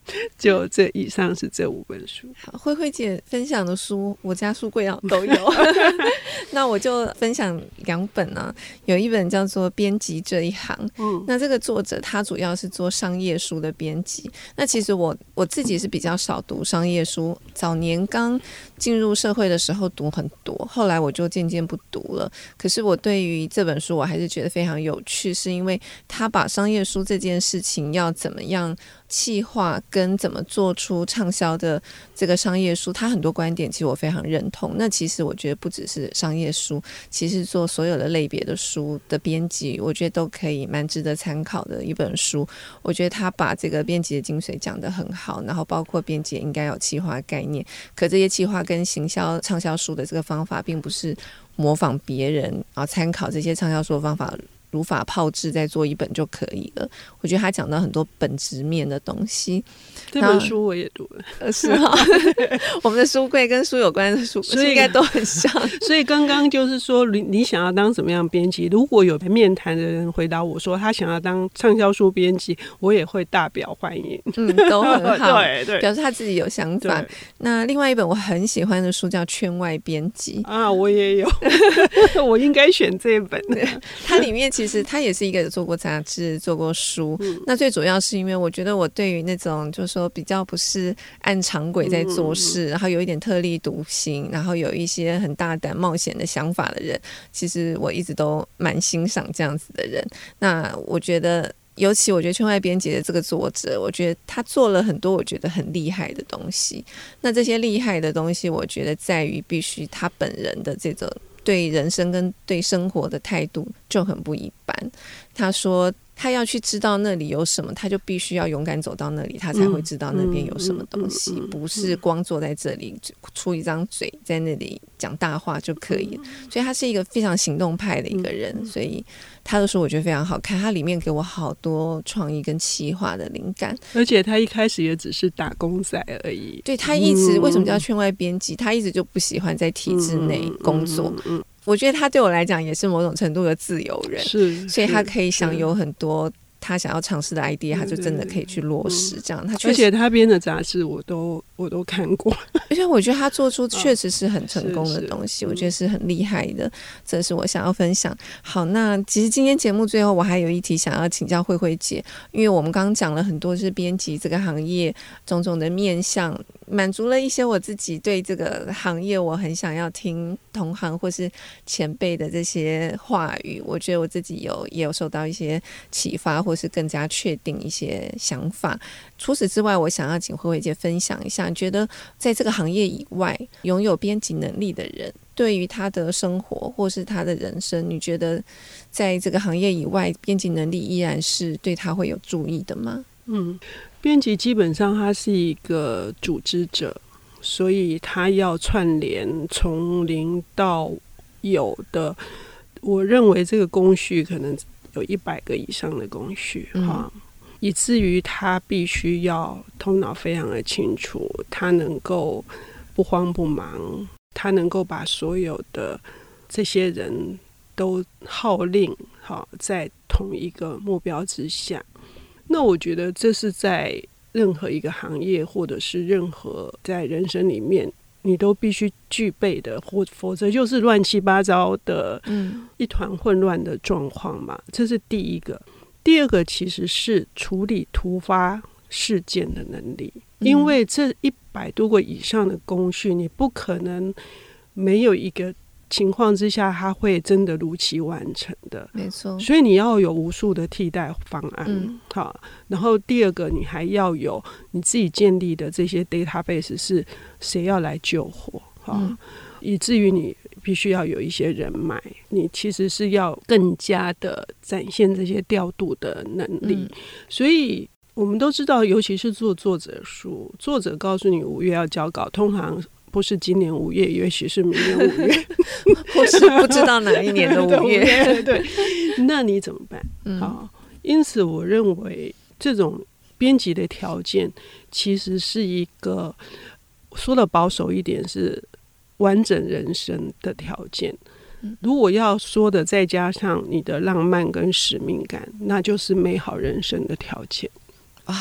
[0.38, 2.26] 就这以上是这五本书。
[2.38, 5.52] 好，慧慧姐分享的书，我家书柜上 都有。
[6.52, 8.54] 那我就分享两本呢、啊，
[8.84, 10.76] 有一本叫做《编辑这一行》。
[10.98, 14.30] 嗯，那这个作者他主要是做商业书的编辑。
[14.54, 18.40] 那其实我我自己是比较少读商业书，早年刚
[18.78, 22.30] 进入社会的时候读很多，后来我就渐渐不读了。
[22.57, 28.76] 可是我对于这本书，我还是觉得非常有趣，是因为他把商业书这件事情要怎么样
[29.09, 31.80] 企划跟怎么做出畅销的
[32.14, 34.74] 这个商业书，他很多观点其实我非常认同。
[34.76, 42.46] 那其实我觉得不只是商业书，其实做所有的类别的书的编辑，我觉得都可以蛮值得参考的一本书。
[42.82, 51.16] 我觉得他把这个编辑的精髓讲得很好，然后包括编辑应该有企划概念，可这些企划跟行销畅销书的这个方法，并不是
[51.54, 54.34] 模仿别人啊，参考这些畅销书的方法。
[54.76, 56.86] 如法炮制，再做一本就可以了。
[57.22, 59.64] 我觉得他讲到很多本质面的东西。
[60.12, 61.08] 这本书我也读
[61.40, 61.90] 了，是哈。
[62.84, 65.50] 我们的书柜跟书有关的书，所以应该都很像。
[65.80, 68.68] 所以刚刚就是说，你你想要当什么样编辑？
[68.70, 74.20] 如果有面谈的人回答我说他想要当畅销书编辑，我也会大表欢迎。
[74.36, 77.02] 嗯，都很好， 对对，表示他自己有想法。
[77.38, 81.28] 那另外一本我很喜欢的书叫《圈外编辑》啊，我也有，
[82.24, 83.40] 我应该选这本。
[84.04, 84.65] 它里面其实。
[84.66, 87.16] 其实他也是一个做过杂志、做过书。
[87.20, 97.00] 嗯、那最主要是因为我觉得我对于那种就是说比较不是按常轨在做事，嗯、然后有一点特立独行，然后有一些很大胆冒险的想法的人，
[97.30, 100.04] 其实我一直都蛮欣赏这样子的人。
[100.40, 106.84] 那我觉得，尤其我觉得圈外编辑的这个作者，我觉得他做了很多我觉得很厉害的东西。
[107.20, 111.08] 那这些厉害的东西，我觉得在于必须他本人的这种。
[111.47, 114.76] 对人生跟对生活的态度就很不一般。
[115.32, 123.01] 他说，他要去知道那里有什么，他就必须要勇敢走到那里，他才会知道那边有什么东西，不是光坐在这里
[123.32, 126.18] 出一张嘴在那里讲大话就可以。
[126.51, 129.05] 所以他是一个非常行动派的一个人，所以。
[129.47, 136.61] 他的书我觉得非常好看，它里面给我好多创意跟企划的灵感，而且他一开始也只是打工仔而已。
[136.64, 138.57] 对，他一直、嗯、为什么叫圈外编辑？
[138.57, 141.12] 他一直就不喜欢在体制内工作。
[141.24, 146.30] 嗯嗯嗯、我觉得他对我来讲也是某种程度的自由人，是，所以他可以享有很多。
[146.59, 149.20] 他想要尝试的 idea，他就真的可以去落实。
[149.22, 152.34] 这样，他而且他编的杂志我都我都看过，
[152.70, 156.70] 而且我觉得他做出确实是很成功的东西，我觉得是很厉害的。
[157.04, 158.16] 这是我想要分享。
[158.42, 164.94] 好，那其实今天节目最后我还有一题想要请教慧慧姐，因为我们刚刚讲了很多是编辑这个行业
[165.26, 166.38] 种种的面向。
[166.68, 171.30] 满足了一些我自己对这个行业，我很想要听同行或是
[171.64, 173.62] 前辈的这些话语。
[173.64, 178.76] 我觉得我自己有也有受到一些启发，或是更加确定一些想法。
[179.18, 181.88] 除此之外，我想要请慧慧姐分享一下，你觉得
[182.18, 188.42] 在这个行业以外拥有编辑能力的人，对于他的生活或是他的人生，你觉得
[188.90, 193.04] 在这个行业以外，编辑能力依然是对他会有注意的吗？
[193.26, 193.58] 嗯。
[194.02, 196.96] 编辑基本上他是一个组织者，
[197.40, 200.92] 所以他要串联从零到
[201.40, 202.14] 有的。
[202.82, 204.56] 我认为这个工序可能
[204.94, 207.20] 有一百个以上的工序哈，嗯、
[207.66, 212.44] 以至于他必须要头脑非常的清楚，他能够
[212.94, 215.98] 不慌不忙，他能够把所有的
[216.48, 217.36] 这些人
[217.74, 221.84] 都号令好在同一个目标之下。
[222.46, 224.00] 那我觉得这是在
[224.30, 227.92] 任何一个行业，或者是任何在人生里面，
[228.22, 234.56] 你都必须具备的，或否则就是乱七八糟的，嗯，一团混乱的状况嘛。
[234.70, 235.60] 这是第一个。
[236.07, 244.14] 第二个其实是处理突发事件的能力，因为这一百多个以上的工序，你不可能
[244.72, 245.52] 没有一个。
[245.88, 249.38] 情况之下，他会真的如期完成的，没错。
[249.38, 252.34] 所以你要有无数的替代方案，嗯、好。
[252.66, 254.42] 然后第二个，你还要有
[254.72, 257.07] 你自己建立的这些 database 是
[257.38, 259.16] 谁要来救火，好，嗯、
[259.61, 266.74] 以至于你必须要有一些人脉，你其实是要更加的展现这些调度的能力。
[266.74, 266.90] 嗯、
[267.28, 272.82] 所以我们都知道，尤其是做作者书，作者告诉你五月要交稿，通常。
[273.12, 275.46] 不是今年五月，也许是明年五月，
[276.12, 278.04] 或是不知道哪一年的五月。
[278.42, 278.64] 对， 对，
[279.26, 280.04] 那你怎么办？
[280.26, 280.68] 嗯、好，
[281.00, 283.00] 因此我认为这种
[283.38, 284.52] 编辑的条件
[284.90, 286.34] 其实是一个
[287.14, 288.62] 说的保守一点是
[289.18, 291.14] 完整人生的条件。
[291.80, 297.68] 如果要说的再加上你的浪漫跟使命感，那就是美好人生的条件。
[298.24, 298.34] 啊，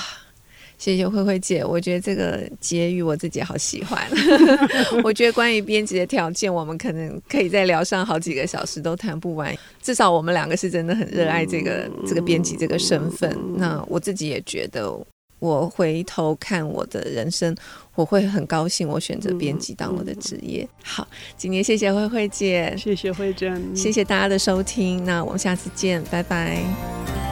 [0.78, 4.06] 谢谢慧慧姐，我觉得这个结语我自己好喜欢。
[5.04, 9.56] 我觉得关于编辑的条件，我们可能可以再聊上好几个小时都谈不完。
[9.82, 13.36] 至少我们两个是真的很热爱这个这个编辑这个身份。
[13.56, 14.92] 那我自己也觉得，
[15.40, 17.56] 我回头看我的人生，
[17.94, 20.68] 我会很高兴我选择编辑当我的职业。
[20.84, 21.08] 好，
[21.38, 25.04] 今天谢谢慧慧姐，谢谢慧珍，谢谢大家的收听。
[25.06, 27.25] 那我们下次见，拜拜。